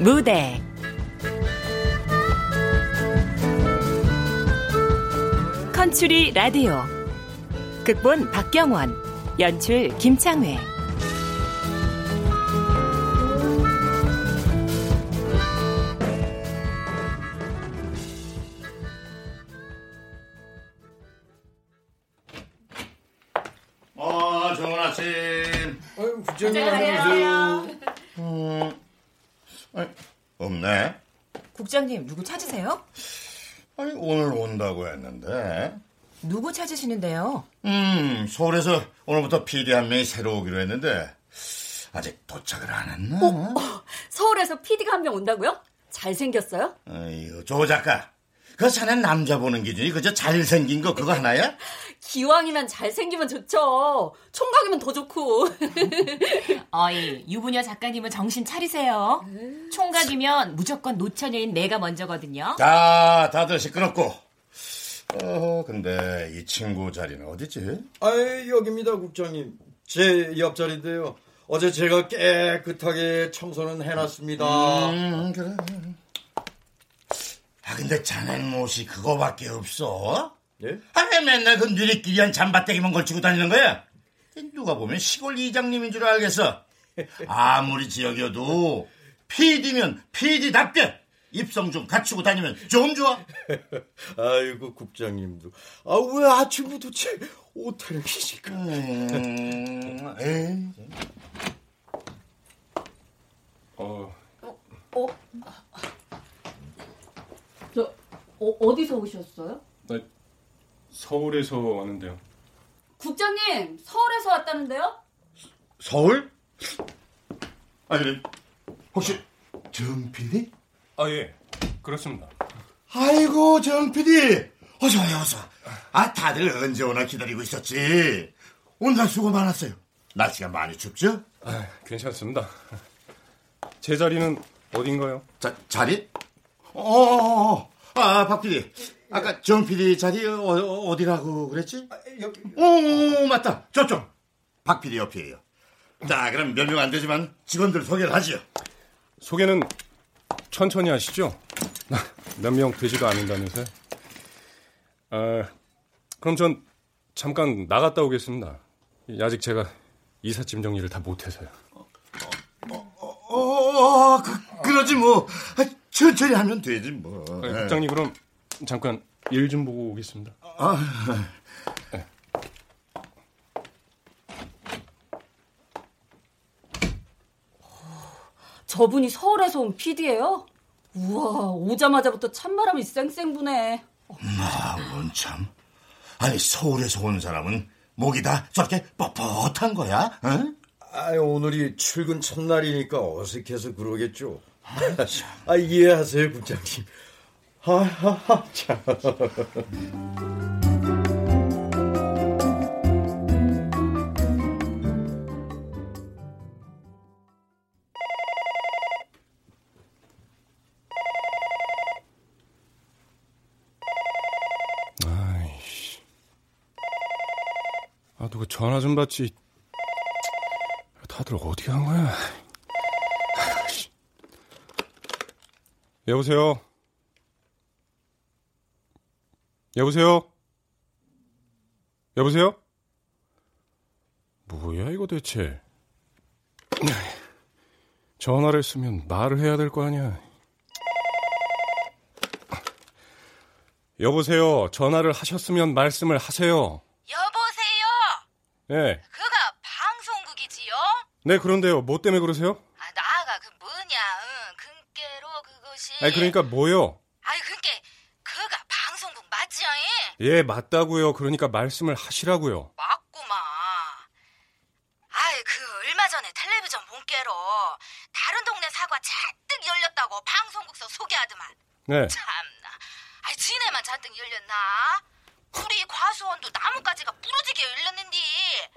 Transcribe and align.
무대. 0.00 0.58
컨츄리 5.74 6.32
라디오. 6.32 6.82
극본 7.84 8.30
박경원. 8.30 8.94
연출 9.38 9.94
김창회. 9.98 10.58
어, 23.96 24.54
좋은 24.54 24.78
아침. 24.78 25.04
아유, 25.98 26.22
부장님 26.26 26.62
안녕하세요. 26.62 27.68
음, 28.18 28.80
아니, 29.74 29.88
없네. 30.38 30.94
국장님, 31.64 32.06
누구 32.06 32.24
찾으세요? 32.24 32.82
아니, 33.76 33.92
오늘 33.92 34.32
온다고 34.32 34.88
했는데. 34.88 35.74
누구 36.22 36.50
찾으시는데요? 36.52 37.44
음, 37.66 38.26
서울에서 38.30 38.82
오늘부터 39.04 39.44
PD 39.44 39.72
한 39.72 39.88
명이 39.90 40.06
새로 40.06 40.38
오기로 40.38 40.58
했는데, 40.60 41.14
아직 41.92 42.26
도착을 42.26 42.72
안 42.72 42.88
했나? 42.90 43.18
어, 43.22 43.54
서울에서 44.08 44.62
PD가 44.62 44.92
한 44.94 45.02
명 45.02 45.14
온다고요? 45.14 45.60
잘생겼어요? 45.90 46.76
아이고, 46.88 47.44
조 47.44 47.66
작가. 47.66 48.10
그 48.60 48.68
자네 48.68 48.94
남자 48.96 49.38
보는 49.38 49.62
기준이 49.62 49.90
그저 49.90 50.12
잘생긴 50.12 50.82
거 50.82 50.92
그거 50.94 51.14
하나야? 51.14 51.56
기왕이면 52.04 52.68
잘생기면 52.68 53.26
좋죠. 53.26 54.12
총각이면 54.32 54.78
더 54.78 54.92
좋고. 54.92 55.48
어이, 56.70 57.24
유부녀 57.26 57.62
작가님은 57.62 58.10
정신 58.10 58.44
차리세요. 58.44 59.24
총각이면 59.72 60.56
무조건 60.56 60.98
노처녀인 60.98 61.54
내가 61.54 61.78
먼저거든요. 61.78 62.54
자, 62.58 63.30
다들 63.32 63.58
시끄럽고. 63.58 64.12
어, 65.22 65.64
근데 65.66 66.30
이 66.34 66.44
친구 66.44 66.92
자리는 66.92 67.26
어디지? 67.26 67.78
아, 68.00 68.10
여기입니다, 68.46 68.92
국장님. 68.96 69.58
제 69.86 70.34
옆자리인데요. 70.36 71.16
어제 71.48 71.72
제가 71.72 72.08
깨끗하게 72.08 73.30
청소는 73.30 73.82
해놨습니다. 73.82 74.90
음, 74.90 75.32
그래. 75.34 75.56
아, 77.70 77.76
근데 77.76 78.02
자넨 78.02 78.52
옷이 78.54 78.84
그거밖에 78.84 79.48
없어? 79.48 80.36
예? 80.64 80.80
아, 80.94 81.02
왜 81.02 81.20
맨날 81.20 81.56
그 81.56 81.66
누리끼리한 81.66 82.32
잠바떼기만 82.32 82.92
걸치고 82.92 83.20
다니는 83.20 83.48
거야? 83.48 83.84
누가 84.52 84.74
보면 84.74 84.98
시골 84.98 85.38
이장님인 85.38 85.92
줄 85.92 86.04
알겠어. 86.04 86.64
아무리 87.28 87.88
지역이어도 87.88 88.88
PD면 89.28 90.02
PD답게 90.10 91.00
입성 91.30 91.70
좀 91.70 91.86
갖추고 91.86 92.24
다니면 92.24 92.56
좀 92.68 92.92
좋아. 92.96 93.24
아이고, 94.18 94.74
국장님도. 94.74 95.52
아, 95.84 95.94
왜 95.94 96.26
아침부터 96.26 96.90
제 96.90 97.20
옷을 97.54 97.98
입으실까? 97.98 98.52
음, 98.52 100.16
에이. 100.18 100.88
어, 103.76 104.12
어? 104.92 105.06
저, 108.40 108.46
어, 108.46 108.56
어디서 108.58 108.96
오셨어요? 108.96 109.60
나 109.86 110.00
서울에서 110.90 111.58
왔는데요. 111.58 112.18
국장님, 112.96 113.78
서울에서 113.84 114.30
왔다는데요? 114.30 114.98
서울? 115.78 116.30
아니, 117.88 118.20
혹시 118.94 119.20
정 119.70 120.10
PD? 120.10 120.50
아, 120.96 121.08
예. 121.10 121.34
그렇습니다. 121.82 122.28
아이고, 122.92 123.60
정 123.60 123.92
PD. 123.92 124.50
어서 124.82 124.98
와요, 124.98 125.18
어서. 125.20 125.38
아, 125.92 126.12
다들 126.12 126.48
언제 126.56 126.82
오나 126.82 127.04
기다리고 127.04 127.42
있었지. 127.42 128.32
오늘 128.78 129.06
수고 129.06 129.30
많았어요. 129.30 129.72
날씨가 130.14 130.48
많이 130.48 130.76
춥죠? 130.76 131.22
아, 131.42 131.66
괜찮습니다. 131.84 132.48
제 133.80 133.96
자리는 133.96 134.42
어딘가요? 134.74 135.22
자, 135.38 135.54
자리? 135.68 136.08
어, 136.72 136.82
어, 136.82 137.52
어. 137.52 137.70
아, 138.00 138.26
박 138.26 138.40
PD. 138.42 138.70
아까 139.10 139.40
정 139.42 139.64
PD 139.66 139.98
자리 139.98 140.24
어, 140.26 140.38
어디라고 140.42 141.48
그랬지? 141.48 141.88
여기. 142.20 142.40
오, 142.56 143.22
오, 143.24 143.26
맞다. 143.26 143.66
저쪽. 143.72 144.08
박 144.64 144.80
PD 144.80 144.98
옆이에요. 144.98 145.36
자, 146.08 146.30
그럼 146.30 146.54
몇 146.54 146.66
명 146.66 146.78
안 146.78 146.90
되지만 146.90 147.34
직원들 147.46 147.82
소개를 147.82 148.12
하지요. 148.14 148.38
소개는 149.20 149.62
천천히 150.50 150.88
하시죠. 150.90 151.36
몇 152.40 152.52
명 152.54 152.70
되지도 152.72 153.06
않는다면서요. 153.06 153.64
아, 155.10 155.42
그럼 156.20 156.36
전 156.36 156.62
잠깐 157.14 157.66
나갔다 157.68 158.02
오겠습니다. 158.02 158.58
아직 159.20 159.40
제가 159.40 159.68
이삿짐 160.22 160.62
정리를 160.62 160.88
다 160.88 161.00
못해서요. 161.00 161.48
어, 163.32 164.22
그, 164.22 164.62
그러지 164.62 164.94
뭐. 164.94 165.26
아, 165.90 165.92
천천히 165.92 166.34
하면 166.34 166.62
되지 166.62 166.90
뭐. 166.92 167.24
아, 167.28 167.40
국장님 167.40 167.88
그럼 167.88 168.12
잠깐 168.66 169.02
일 169.30 169.48
좀 169.48 169.64
보고 169.64 169.90
오겠습니다. 169.90 170.32
아, 170.40 170.76
저분이 178.66 179.10
서울에서 179.10 179.60
온 179.60 179.76
PD예요? 179.76 180.46
우와, 180.94 181.50
오자마자부터 181.52 182.30
찬바람이 182.32 182.82
쌩쌩 182.82 183.32
부네. 183.32 183.82
아, 184.08 184.76
원참. 184.94 185.46
아니, 186.18 186.38
서울에서 186.38 187.00
온 187.02 187.20
사람은 187.20 187.68
목이 187.94 188.22
다 188.22 188.46
저렇게 188.52 188.84
뻣뻣한 188.98 189.74
거야? 189.74 190.18
응? 190.24 190.56
아, 190.92 191.12
오늘이 191.12 191.76
출근 191.76 192.20
첫날이니까 192.20 192.98
어색해서 193.00 193.74
그러겠죠. 193.74 194.40
아, 195.46 195.56
이해하세요, 195.56 196.32
국장님. 196.32 196.84
하하하, 197.60 198.44
참. 198.52 198.82
아이씨. 215.06 215.98
아, 218.18 218.28
누구 218.28 218.46
전화 218.46 218.80
좀 218.80 218.94
받지. 218.94 219.30
다들 221.08 221.36
어디 221.40 221.64
간 221.66 221.84
거야? 221.84 222.12
아이씨. 223.36 223.90
여보세요? 226.08 226.60
여보세요? 229.76 230.30
여보세요? 232.16 232.54
뭐야, 234.44 234.90
이거 234.90 235.06
대체? 235.06 235.60
전화를 238.18 238.62
쓰면 238.62 239.06
말을 239.06 239.38
해야 239.38 239.56
될 239.56 239.70
거 239.70 239.84
아니야. 239.84 240.20
여보세요. 244.00 244.70
전화를 244.72 245.12
하셨으면 245.12 245.74
말씀을 245.74 246.16
하세요. 246.18 246.80
여보세요. 247.08 247.86
네. 248.68 249.00
그가 249.12 249.54
방송국이지요? 249.62 250.74
네, 251.26 251.38
그런데요. 251.38 251.82
뭐 251.82 252.00
때문에 252.00 252.18
그러세요? 252.20 252.62
아 252.78 252.90
나가 252.92 253.38
그 253.40 253.50
뭐냐, 253.58 253.96
응, 254.24 254.56
근께로 254.56 255.28
그것이. 255.80 256.04
아니, 256.04 256.12
그러니까 256.12 256.42
뭐요? 256.42 257.00
아이 257.22 257.40
근께 257.40 257.82
그가 258.22 258.62
방송국 258.68 259.24
맞지요? 259.30 259.66
잉? 259.68 260.26
예, 260.26 260.42
맞다고요. 260.42 261.14
그러니까 261.14 261.48
말씀을 261.48 261.94
하시라고요. 261.94 262.72
맞구만. 262.76 263.38
아이 265.12 265.42
그 265.42 265.78
얼마 265.88 266.06
전에 266.08 266.30
텔레비전 266.34 266.84
본께로 266.86 267.32
다른 268.12 268.44
동네 268.44 268.68
사과 268.70 268.98
잔뜩 269.00 269.66
열렸다고 269.66 270.20
방송국서 270.24 270.88
소개하더만. 270.88 271.48
네. 271.86 272.06
참나. 272.08 272.68
아이 273.22 273.36
지네만 273.36 273.82
잔뜩 273.82 274.16
열렸나? 274.16 275.02
우리 275.52 275.84
과수원도 275.86 276.48
나뭇가지가 276.52 277.10
부러지게 277.12 277.62
열렸는데. 277.64 278.18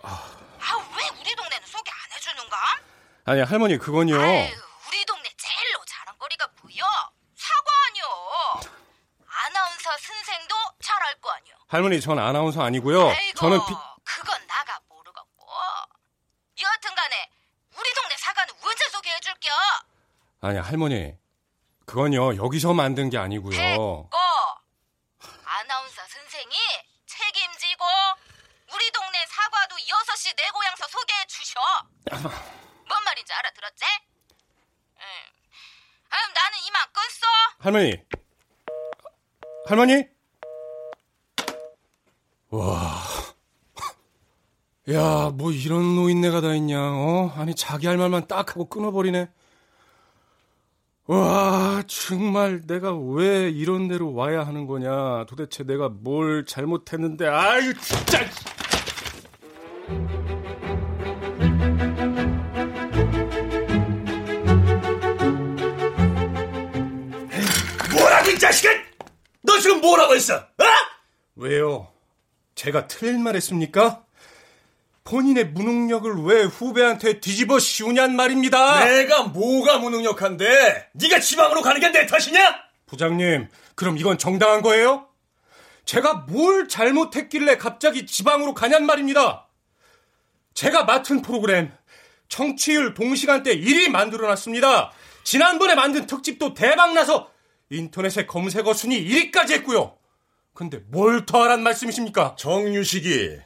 아왜 0.01 1.09
우리 1.19 1.35
동네는 1.35 1.67
소개 1.67 1.91
안 1.91 2.11
해주는가? 2.13 2.79
아니 3.25 3.41
할머니 3.41 3.77
그건요. 3.77 4.19
아유, 4.19 4.51
우리 4.87 5.05
동네 5.05 5.29
제일로 5.37 5.85
자랑거리가 5.85 6.47
뭐여? 6.61 6.85
사과 7.35 7.71
아니여. 7.87 8.61
아나운서 9.27 9.97
선생도 9.97 10.55
잘 10.81 11.01
알 11.03 11.21
거 11.21 11.29
아니여. 11.31 11.55
할머니 11.73 11.99
전 11.99 12.19
아나운서 12.19 12.61
아니고요. 12.61 13.09
아이고, 13.09 13.39
저는 13.39 13.57
피... 13.65 13.73
그건 14.03 14.45
나가 14.45 14.79
모르겠고. 14.87 15.47
여하튼간에 16.61 17.29
우리 17.75 17.93
동네 17.95 18.15
사과는 18.15 18.53
언제 18.61 18.89
소개해줄겨? 18.89 19.49
아니 20.41 20.59
할머니 20.59 21.17
그건요 21.87 22.35
여기서 22.35 22.75
만든 22.75 23.09
게 23.09 23.17
아니고요. 23.17 23.57
됐고 23.57 24.17
아나운서 25.45 26.05
선생이 26.05 26.55
책임지고 27.07 27.85
우리 28.71 28.91
동네 28.91 29.25
사과도 29.25 29.75
6시 29.75 30.35
내 30.37 30.51
고향서 30.51 30.87
소개해 30.87 31.25
주셔. 31.25 31.59
뭔 32.87 33.03
말인지 33.03 33.33
알아들었지? 33.33 33.85
응. 34.99 35.05
그럼 36.07 36.33
나는 36.33 36.59
이만 36.67 36.87
끊어. 36.93 37.03
할머니 37.57 38.05
할머니 39.65 40.12
와. 42.53 43.01
야, 44.91 45.31
뭐 45.33 45.51
이런 45.51 45.95
노인네가 45.95 46.41
다 46.41 46.53
있냐, 46.53 46.79
어? 46.79 47.33
아니, 47.35 47.55
자기 47.55 47.87
할 47.87 47.97
말만 47.97 48.27
딱 48.27 48.51
하고 48.51 48.69
끊어버리네. 48.69 49.27
와, 51.07 51.81
정말 51.87 52.61
내가 52.67 52.95
왜 52.95 53.49
이런 53.49 53.87
데로 53.87 54.13
와야 54.13 54.45
하는 54.45 54.67
거냐. 54.67 55.25
도대체 55.25 55.63
내가 55.63 55.89
뭘 55.89 56.45
잘못했는데, 56.45 57.25
아유, 57.25 57.73
진짜! 57.81 58.19
뭐라고 67.97 68.29
이 68.29 68.37
자식아! 68.37 68.69
너 69.41 69.57
지금 69.59 69.81
뭐라고 69.81 70.13
했어? 70.13 70.35
어? 70.35 70.63
왜요? 71.35 71.92
제가 72.55 72.87
틀린 72.87 73.21
말 73.23 73.35
했습니까? 73.35 74.03
본인의 75.03 75.47
무능력을 75.47 76.23
왜 76.23 76.43
후배한테 76.43 77.19
뒤집어 77.19 77.59
씌우냔 77.59 78.15
말입니다. 78.15 78.85
내가 78.85 79.23
뭐가 79.23 79.79
무능력한데? 79.79 80.89
네가 80.93 81.19
지방으로 81.19 81.61
가는 81.61 81.81
게 81.81 81.89
내 81.91 82.05
탓이냐? 82.05 82.55
부장님, 82.85 83.49
그럼 83.75 83.97
이건 83.97 84.17
정당한 84.17 84.61
거예요? 84.61 85.07
제가 85.85 86.25
뭘 86.29 86.69
잘못했길래 86.69 87.57
갑자기 87.57 88.05
지방으로 88.05 88.53
가냔 88.53 88.85
말입니다. 88.85 89.47
제가 90.53 90.83
맡은 90.85 91.21
프로그램 91.21 91.71
청취율 92.29 92.93
동시간대 92.93 93.57
1위 93.59 93.89
만들어놨습니다. 93.89 94.91
지난번에 95.23 95.75
만든 95.75 96.05
특집도 96.07 96.53
대박나서 96.53 97.29
인터넷의 97.69 98.27
검색어 98.27 98.73
순위 98.73 99.05
1위까지 99.31 99.51
했고요. 99.53 99.97
근데 100.53 100.77
뭘 100.87 101.25
더 101.25 101.41
하란 101.43 101.63
말씀이십니까? 101.63 102.35
정유식이 102.37 103.39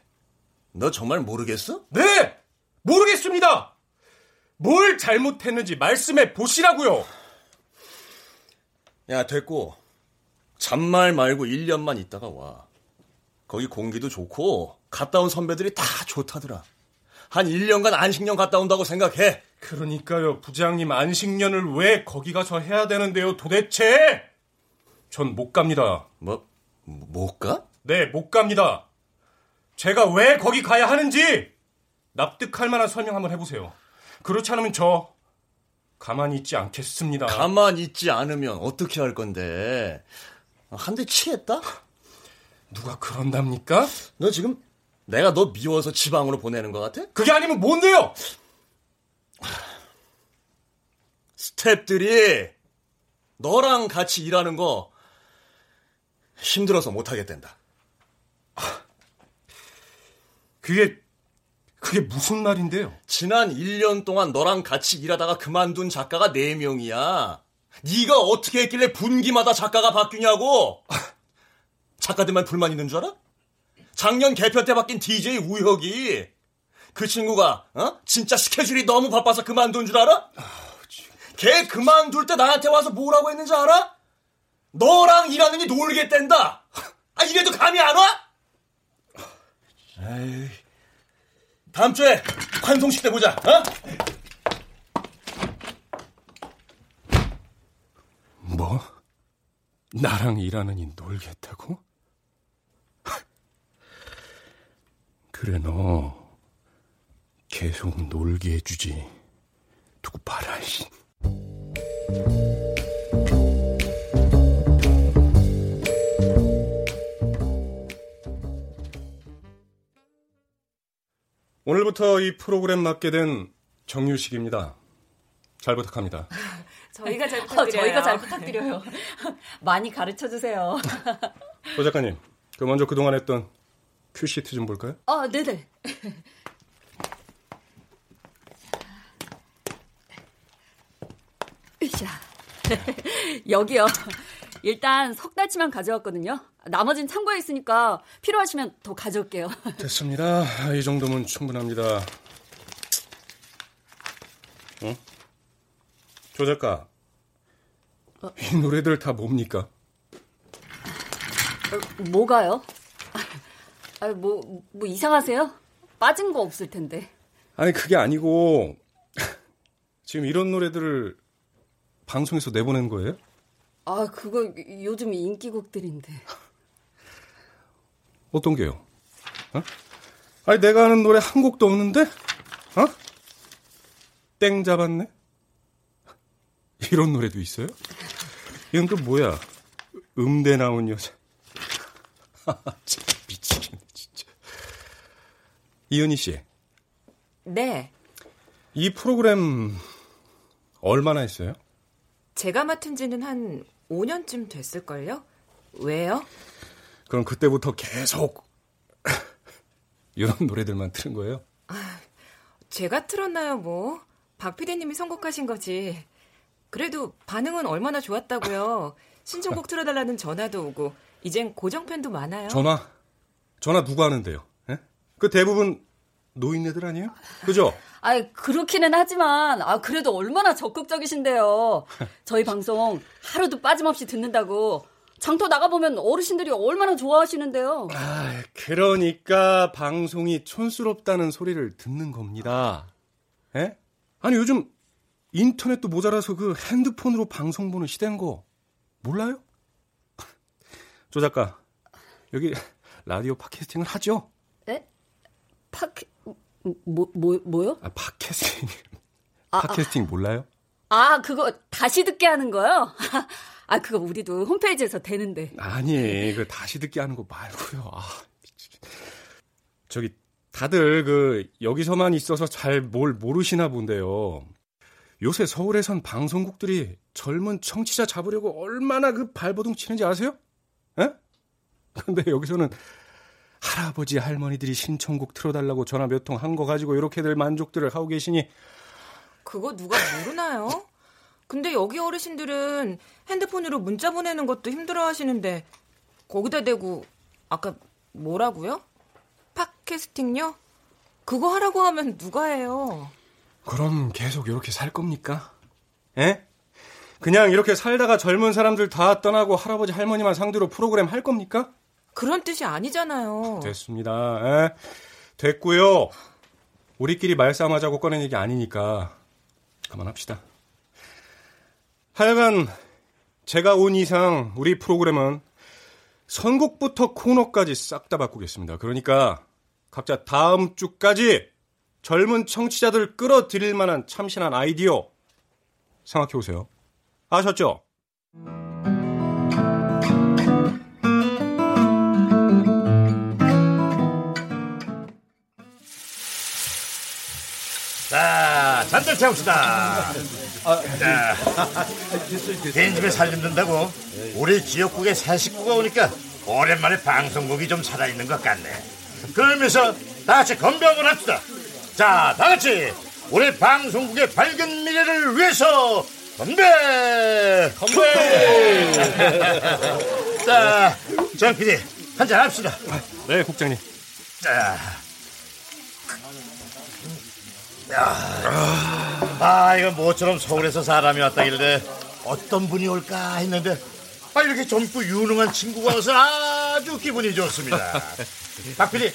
너 0.74 0.92
정말 0.92 1.21
모르겠어? 1.21 1.86
네! 1.89 2.38
모르겠습니다! 2.81 3.75
뭘 4.57 4.98
잘못했는지 4.98 5.75
말씀해 5.75 6.33
보시라고요! 6.33 7.06
야 9.09 9.25
됐고 9.25 9.75
잔말 10.57 11.13
말고 11.13 11.45
1년만 11.45 11.98
있다가 12.00 12.27
와 12.30 12.65
거기 13.48 13.68
공기도 13.68 14.10
좋고 14.10 14.75
갔다 14.89 15.19
온 15.21 15.30
선배들이 15.30 15.74
다 15.75 15.83
좋다더라 16.07 16.63
한 17.30 17.45
1년간 17.48 17.94
안식년 17.94 18.36
갔다 18.36 18.60
온다고 18.60 18.83
생각해 18.83 19.42
그러니까요, 19.60 20.39
부장님 20.42 20.92
안식년을 20.92 21.74
왜 21.75 22.03
거기 22.03 22.31
가서 22.33 22.60
해야 22.60 22.88
되는데요, 22.88 23.38
도대체? 23.38 24.21
전 25.10 25.36
못 25.36 25.51
갑니다. 25.51 26.07
뭐? 26.19 26.48
못 26.88 27.38
가? 27.39 27.66
네, 27.84 28.06
못 28.07 28.30
갑니다. 28.30 28.86
제가 29.75 30.06
왜 30.13 30.38
거기 30.38 30.63
가야 30.63 30.89
하는지 30.89 31.51
납득할 32.13 32.69
만한 32.69 32.88
설명 32.88 33.16
한번 33.16 33.31
해보세요. 33.31 33.74
그렇지 34.24 34.51
않으면 34.54 34.74
저 34.74 35.13
가만히 36.00 36.38
있지 36.38 36.56
않겠습니다. 36.56 37.25
가만 37.28 37.78
있지 37.78 38.10
않으면 38.10 38.57
어떻게 38.60 39.01
할 39.01 39.13
건데 39.13 40.04
한 40.72 40.95
대 40.95 41.06
치했다? 41.06 41.62
누가 42.74 42.98
그런답니까? 43.00 43.88
너 44.18 44.31
지금 44.31 44.62
내가 45.06 45.34
너 45.34 45.51
미워서 45.51 45.92
지방으로 45.92 46.39
보내는 46.39 46.72
것 46.72 46.80
같아? 46.80 47.07
그게 47.13 47.31
아니면 47.31 47.60
뭔데요? 47.60 48.13
스탭들이 51.38 52.51
너랑 53.38 53.88
같이 53.88 54.24
일하는 54.24 54.56
거 54.56 54.92
힘들어서 56.39 56.92
못하겠댄다. 56.92 57.57
그게 60.62 60.98
그게 61.80 62.01
무슨 62.01 62.44
말인데요? 62.44 62.94
지난 63.07 63.54
1년 63.56 64.04
동안 64.04 64.31
너랑 64.31 64.63
같이 64.63 64.98
일하다가 64.98 65.38
그만둔 65.38 65.89
작가가 65.89 66.34
4명이야. 66.34 67.39
네가 67.84 68.18
어떻게 68.18 68.63
했길래 68.63 68.92
분기마다 68.94 69.54
작가가 69.54 69.92
바뀌냐고. 69.92 70.84
작가들만 72.00 72.45
불만 72.45 72.72
있는 72.72 72.88
줄 72.88 72.98
알아? 72.98 73.16
작년 73.95 74.34
개편 74.34 74.66
때 74.66 74.74
바뀐 74.74 75.00
DJ 75.00 75.38
우혁이 75.38 76.28
그 76.94 77.07
친구가 77.07 77.66
어? 77.74 78.00
진짜 78.06 78.38
스케줄이 78.38 78.86
너무 78.86 79.10
바빠서 79.10 79.44
그만둔 79.44 79.86
줄 79.86 79.98
알아? 79.98 80.30
걔 81.38 81.68
그만둘 81.68 82.25
때 82.25 82.36
나한테 82.36 82.69
와서 82.69 82.89
뭐라고 82.89 83.30
했는지 83.30 83.54
알아? 83.54 83.97
너랑 84.72 85.31
일하느니 85.31 85.66
놀겠댄다. 85.66 86.64
아 87.16 87.24
이래도 87.24 87.52
감이 87.52 87.80
안 87.80 87.96
와? 87.96 88.28
에이, 90.00 90.50
다음 91.72 91.94
주에 91.94 92.22
환송식 92.64 93.02
때 93.02 93.10
보자. 93.10 93.31
어? 93.31 93.64
뭐? 98.42 98.80
나랑 99.94 100.38
일하느니 100.39 100.91
놀겠다고? 100.96 101.84
그래 105.32 105.60
너 105.60 106.36
계속 107.48 107.96
놀게 108.08 108.53
해주지. 108.53 109.08
두고 110.01 110.18
봐라. 110.20 110.60
씨. 110.62 110.86
오늘부터 121.69 122.21
이 122.21 122.38
프로그램 122.38 122.79
맡게 122.79 123.12
된 123.12 123.51
정유식입니다. 123.88 124.74
잘 125.59 125.75
부탁합니다. 125.75 126.29
저희가 126.93 127.27
잘 127.27 127.41
어, 127.41 127.43
부탁드려요. 127.43 127.81
저희가 127.81 128.01
잘 128.03 128.17
부탁드려요. 128.19 128.83
많이 129.59 129.91
가르쳐 129.91 130.29
주세요. 130.29 130.77
조 131.75 131.83
작가님, 131.83 132.15
그 132.57 132.63
먼저 132.63 132.86
그동안 132.86 133.15
했던 133.15 133.50
큐시트 134.13 134.51
좀 134.51 134.65
볼까요? 134.65 134.95
아, 135.07 135.27
네네. 135.29 135.67
으쌰. 141.83 142.05
여기요. 143.50 143.88
일단 144.64 145.14
석 145.14 145.36
달치만 145.36 145.72
가져왔거든요. 145.72 146.40
나머진 146.66 147.08
참고에 147.08 147.38
있으니까 147.38 148.02
필요하시면 148.22 148.76
더 148.84 148.94
가져올게요. 148.94 149.50
됐습니다. 149.78 150.44
이 150.74 150.84
정도면 150.84 151.26
충분합니다. 151.26 152.00
어? 154.84 154.96
조 156.34 156.46
작가, 156.46 156.88
이 158.52 158.58
노래들 158.58 159.00
다 159.00 159.14
뭡니까? 159.14 159.68
뭐가요? 162.12 162.62
아, 164.02 164.08
뭐, 164.10 164.64
뭐 164.72 164.88
이상하세요? 164.88 165.52
빠진 166.00 166.32
거 166.32 166.42
없을 166.42 166.70
텐데. 166.70 167.10
아니 167.56 167.72
그게 167.72 167.96
아니고 167.96 168.76
지금 170.04 170.26
이런 170.28 170.52
노래들을 170.52 171.18
방송에서 172.06 172.52
내보낸 172.52 172.88
거예요? 172.88 173.18
아, 173.89 174.06
그거 174.12 174.53
요즘 174.84 175.13
인기곡들인데. 175.13 176.12
어떤 178.34 178.53
게요? 178.53 178.86
어? 179.53 179.63
아니 180.46 180.60
내가 180.60 180.86
아는 180.86 181.03
노래 181.03 181.20
한 181.22 181.41
곡도 181.41 181.65
없는데? 181.65 182.01
어? 182.01 182.86
땡 184.39 184.65
잡았네? 184.65 185.10
이런 186.91 187.13
노래도 187.13 187.39
있어요? 187.39 187.67
이건 188.74 188.88
또 188.88 188.98
뭐야? 188.98 189.39
음대 190.17 190.58
나온 190.58 190.89
여자. 190.89 191.13
미치겠네, 193.29 193.79
진짜. 193.94 194.25
이은희 195.89 196.17
씨. 196.17 196.41
네. 197.46 197.89
이 198.74 198.94
프로그램 198.94 199.77
얼마나 200.82 201.22
했어요? 201.22 201.53
제가 202.36 202.65
맡은 202.65 202.98
지는 202.98 203.24
한 203.24 203.63
5년쯤 203.89 204.50
됐을걸요? 204.50 205.24
왜요? 205.74 206.25
그럼 207.10 207.24
그때부터 207.24 207.74
계속 207.74 208.44
이런 210.15 210.36
노래들만 210.41 210.91
틀은 210.91 211.13
거예요? 211.13 211.44
제가 212.70 213.08
틀었나요, 213.08 213.58
뭐. 213.58 214.01
박 214.38 214.56
PD님이 214.58 214.94
선곡하신 214.94 215.46
거지. 215.46 216.06
그래도 216.70 217.13
반응은 217.25 217.65
얼마나 217.65 218.01
좋았다고요. 218.01 218.96
신청곡 219.24 219.67
틀어달라는 219.70 220.17
전화도 220.17 220.67
오고, 220.67 220.94
이젠 221.24 221.53
고정팬도 221.56 222.10
많아요. 222.10 222.50
전화? 222.50 222.88
전화 223.60 223.84
누가 223.84 224.06
하는데요? 224.06 224.44
예? 224.70 224.79
그 225.17 225.29
대부분 225.29 225.84
노인네들 226.34 226.86
아니에요? 226.86 227.10
그죠? 227.46 227.74
아, 228.01 228.22
그렇기는 228.34 228.94
하지만 228.94 229.62
아 229.62 229.82
그래도 229.82 230.16
얼마나 230.16 230.56
적극적이신데요. 230.56 231.86
저희 232.25 232.44
방송 232.46 233.01
하루도 233.24 233.62
빠짐없이 233.62 234.06
듣는다고. 234.06 234.86
장터 235.20 235.48
나가 235.48 235.68
보면 235.68 235.98
어르신들이 235.98 236.51
얼마나 236.51 236.96
좋아하시는데요. 236.96 237.88
아, 237.92 238.44
그러니까 238.54 239.72
방송이 239.72 240.44
촌스럽다는 240.44 241.32
소리를 241.32 241.75
듣는 241.75 242.12
겁니다. 242.12 242.88
예? 243.56 243.77
아니 244.20 244.36
요즘 244.36 244.70
인터넷도 245.32 245.88
모자라서 245.88 246.36
그 246.36 246.54
핸드폰으로 246.72 247.25
방송 247.25 247.72
보는 247.72 247.88
시대인 247.88 248.18
거 248.18 248.44
몰라요? 249.01 249.42
조 251.10 251.20
작가 251.20 251.58
여기 252.34 252.54
라디오 253.06 253.36
팟캐스팅을 253.36 253.88
하죠? 253.88 254.30
에? 254.70 254.86
팟캐 255.72 256.06
뭐, 256.86 257.10
뭐, 257.14 257.40
뭐요? 257.46 257.78
아, 257.82 257.90
팟캐스팅. 257.90 258.68
아, 259.52 259.62
팟캐스팅 259.62 260.08
몰라요? 260.10 260.46
아, 260.90 261.22
그거 261.22 261.52
다시 261.70 262.04
듣게 262.04 262.26
하는 262.28 262.52
거요? 262.52 262.92
아, 263.68 263.80
그거 263.80 263.98
우리도 264.00 264.46
홈페이지에서 264.46 265.00
되는데. 265.00 265.52
아니, 265.58 266.34
그 266.36 266.48
다시 266.48 266.80
듣게 266.80 267.00
하는 267.00 267.16
거 267.16 267.26
말고요. 267.30 267.90
아, 267.94 268.02
미치겠. 268.42 268.80
저기 269.90 270.14
다들 270.52 271.04
그 271.04 271.50
여기서만 271.62 272.14
있어서 272.14 272.46
잘 272.48 272.82
뭘 272.82 273.14
모르시나 273.14 273.68
본데요. 273.70 274.46
요새 275.22 275.46
서울에선 275.46 276.04
방송국들이 276.04 276.98
젊은 277.14 277.60
청취자 277.62 278.06
잡으려고 278.06 278.62
얼마나 278.62 279.12
그 279.12 279.32
발버둥 279.34 279.76
치는지 279.76 280.04
아세요? 280.06 280.38
에? 281.00 281.10
근데 282.06 282.24
여기서는 282.30 282.70
할아버지 283.62 284.18
할머니들이 284.18 284.74
신청곡 284.74 285.34
틀어달라고 285.34 285.86
전화 285.86 286.08
몇 286.08 286.24
통 286.24 286.38
한 286.38 286.56
거 286.56 286.66
가지고 286.66 286.96
이렇게들 286.96 287.36
만족들을 287.36 287.94
하고 287.94 288.08
계시니 288.08 288.50
그거 289.44 289.76
누가 289.76 289.98
모르나요? 290.20 290.70
근데 291.48 291.72
여기 291.74 291.98
어르신들은 292.00 292.98
핸드폰으로 293.30 293.80
문자 293.80 294.12
보내는 294.12 294.46
것도 294.46 294.70
힘들어 294.70 295.06
하시는데, 295.06 295.64
거기다 296.28 296.66
대고, 296.66 297.06
아까 297.48 297.76
뭐라고요? 298.12 298.82
팟캐스팅요? 299.56 300.56
그거 301.24 301.54
하라고 301.54 301.80
하면 301.84 302.18
누가 302.18 302.44
해요? 302.46 303.10
그럼 303.66 304.12
계속 304.14 304.50
이렇게 304.50 304.72
살 304.74 304.92
겁니까? 304.92 305.52
에? 306.18 306.44
그냥 307.22 307.52
이렇게 307.52 307.76
살다가 307.76 308.18
젊은 308.18 308.52
사람들 308.52 308.90
다 308.90 309.22
떠나고 309.22 309.56
할아버지 309.56 309.94
할머니만 309.94 310.34
상대로 310.34 310.68
프로그램 310.68 311.06
할 311.08 311.24
겁니까? 311.24 311.72
그런 312.17 312.41
뜻이 312.41 312.65
아니잖아요. 312.65 313.59
됐습니다. 313.62 314.39
에? 314.43 314.69
됐고요. 315.38 316.09
우리끼리 316.97 317.36
말싸움하자고 317.36 318.00
꺼낸 318.00 318.24
얘기 318.24 318.36
아니니까 318.36 319.15
그만합시다. 319.88 320.41
하여간 322.13 322.69
제가 323.45 323.75
온 323.75 323.93
이상 323.93 324.51
우리 324.57 324.79
프로그램은 324.79 325.41
선곡부터 326.25 327.13
코너까지 327.13 327.75
싹 327.75 328.09
다 328.09 328.17
바꾸겠습니다. 328.17 328.77
그러니까 328.77 329.45
각자 329.91 330.24
다음 330.25 330.75
주까지 330.75 331.47
젊은 332.01 332.47
청취자들 332.47 333.15
끌어들일 333.15 333.75
만한 333.75 334.07
참신한 334.07 334.55
아이디어 334.55 335.07
생각해 336.03 336.31
오세요. 336.36 336.67
아셨죠? 337.29 337.83
자, 349.08 349.16
잔들 349.16 349.18
채웁시다. 349.18 350.14
자, 351.00 351.36
개인 352.74 352.94
집에 352.94 353.10
살림 353.10 353.42
든다고 353.42 353.90
우리 354.36 354.64
지역국에 354.66 355.14
새 355.14 355.38
식구가 355.38 355.76
오니까 355.76 356.12
오랜만에 356.46 357.02
방송국이 357.02 357.70
좀 357.70 357.82
살아있는 357.82 358.28
것 358.28 358.42
같네. 358.44 358.70
그러면서 359.34 359.94
다 360.26 360.36
같이 360.36 360.56
한번 360.56 361.06
합시다. 361.06 361.40
자, 361.96 362.36
다 362.38 362.50
같이 362.50 362.92
우리 363.30 363.58
방송국의 363.58 364.32
밝은 364.32 364.84
미래를 364.84 365.38
위해서 365.38 366.06
건배! 366.38 367.72
건배! 367.78 368.92
자, 370.46 370.98
정 371.40 371.56
PD, 371.56 371.80
한잔 372.18 372.42
합시다. 372.42 372.78
네, 373.28 373.42
국장님. 373.44 373.78
자. 374.42 374.78
아, 379.39 379.77
이거 379.77 379.91
모처럼 379.91 380.39
서울에서 380.39 380.84
사람이 380.84 381.20
왔다길래 381.22 381.82
어떤 382.25 382.67
분이 382.67 382.88
올까 382.88 383.36
했는데 383.36 383.79
아, 384.34 384.41
이렇게 384.41 384.67
젊고 384.67 385.03
유능한 385.03 385.51
친구가 385.53 385.96
와서 385.96 386.12
아주 386.13 386.98
기분이 387.00 387.34
좋습니다. 387.34 387.77
박 388.77 388.91
PD, 388.91 389.12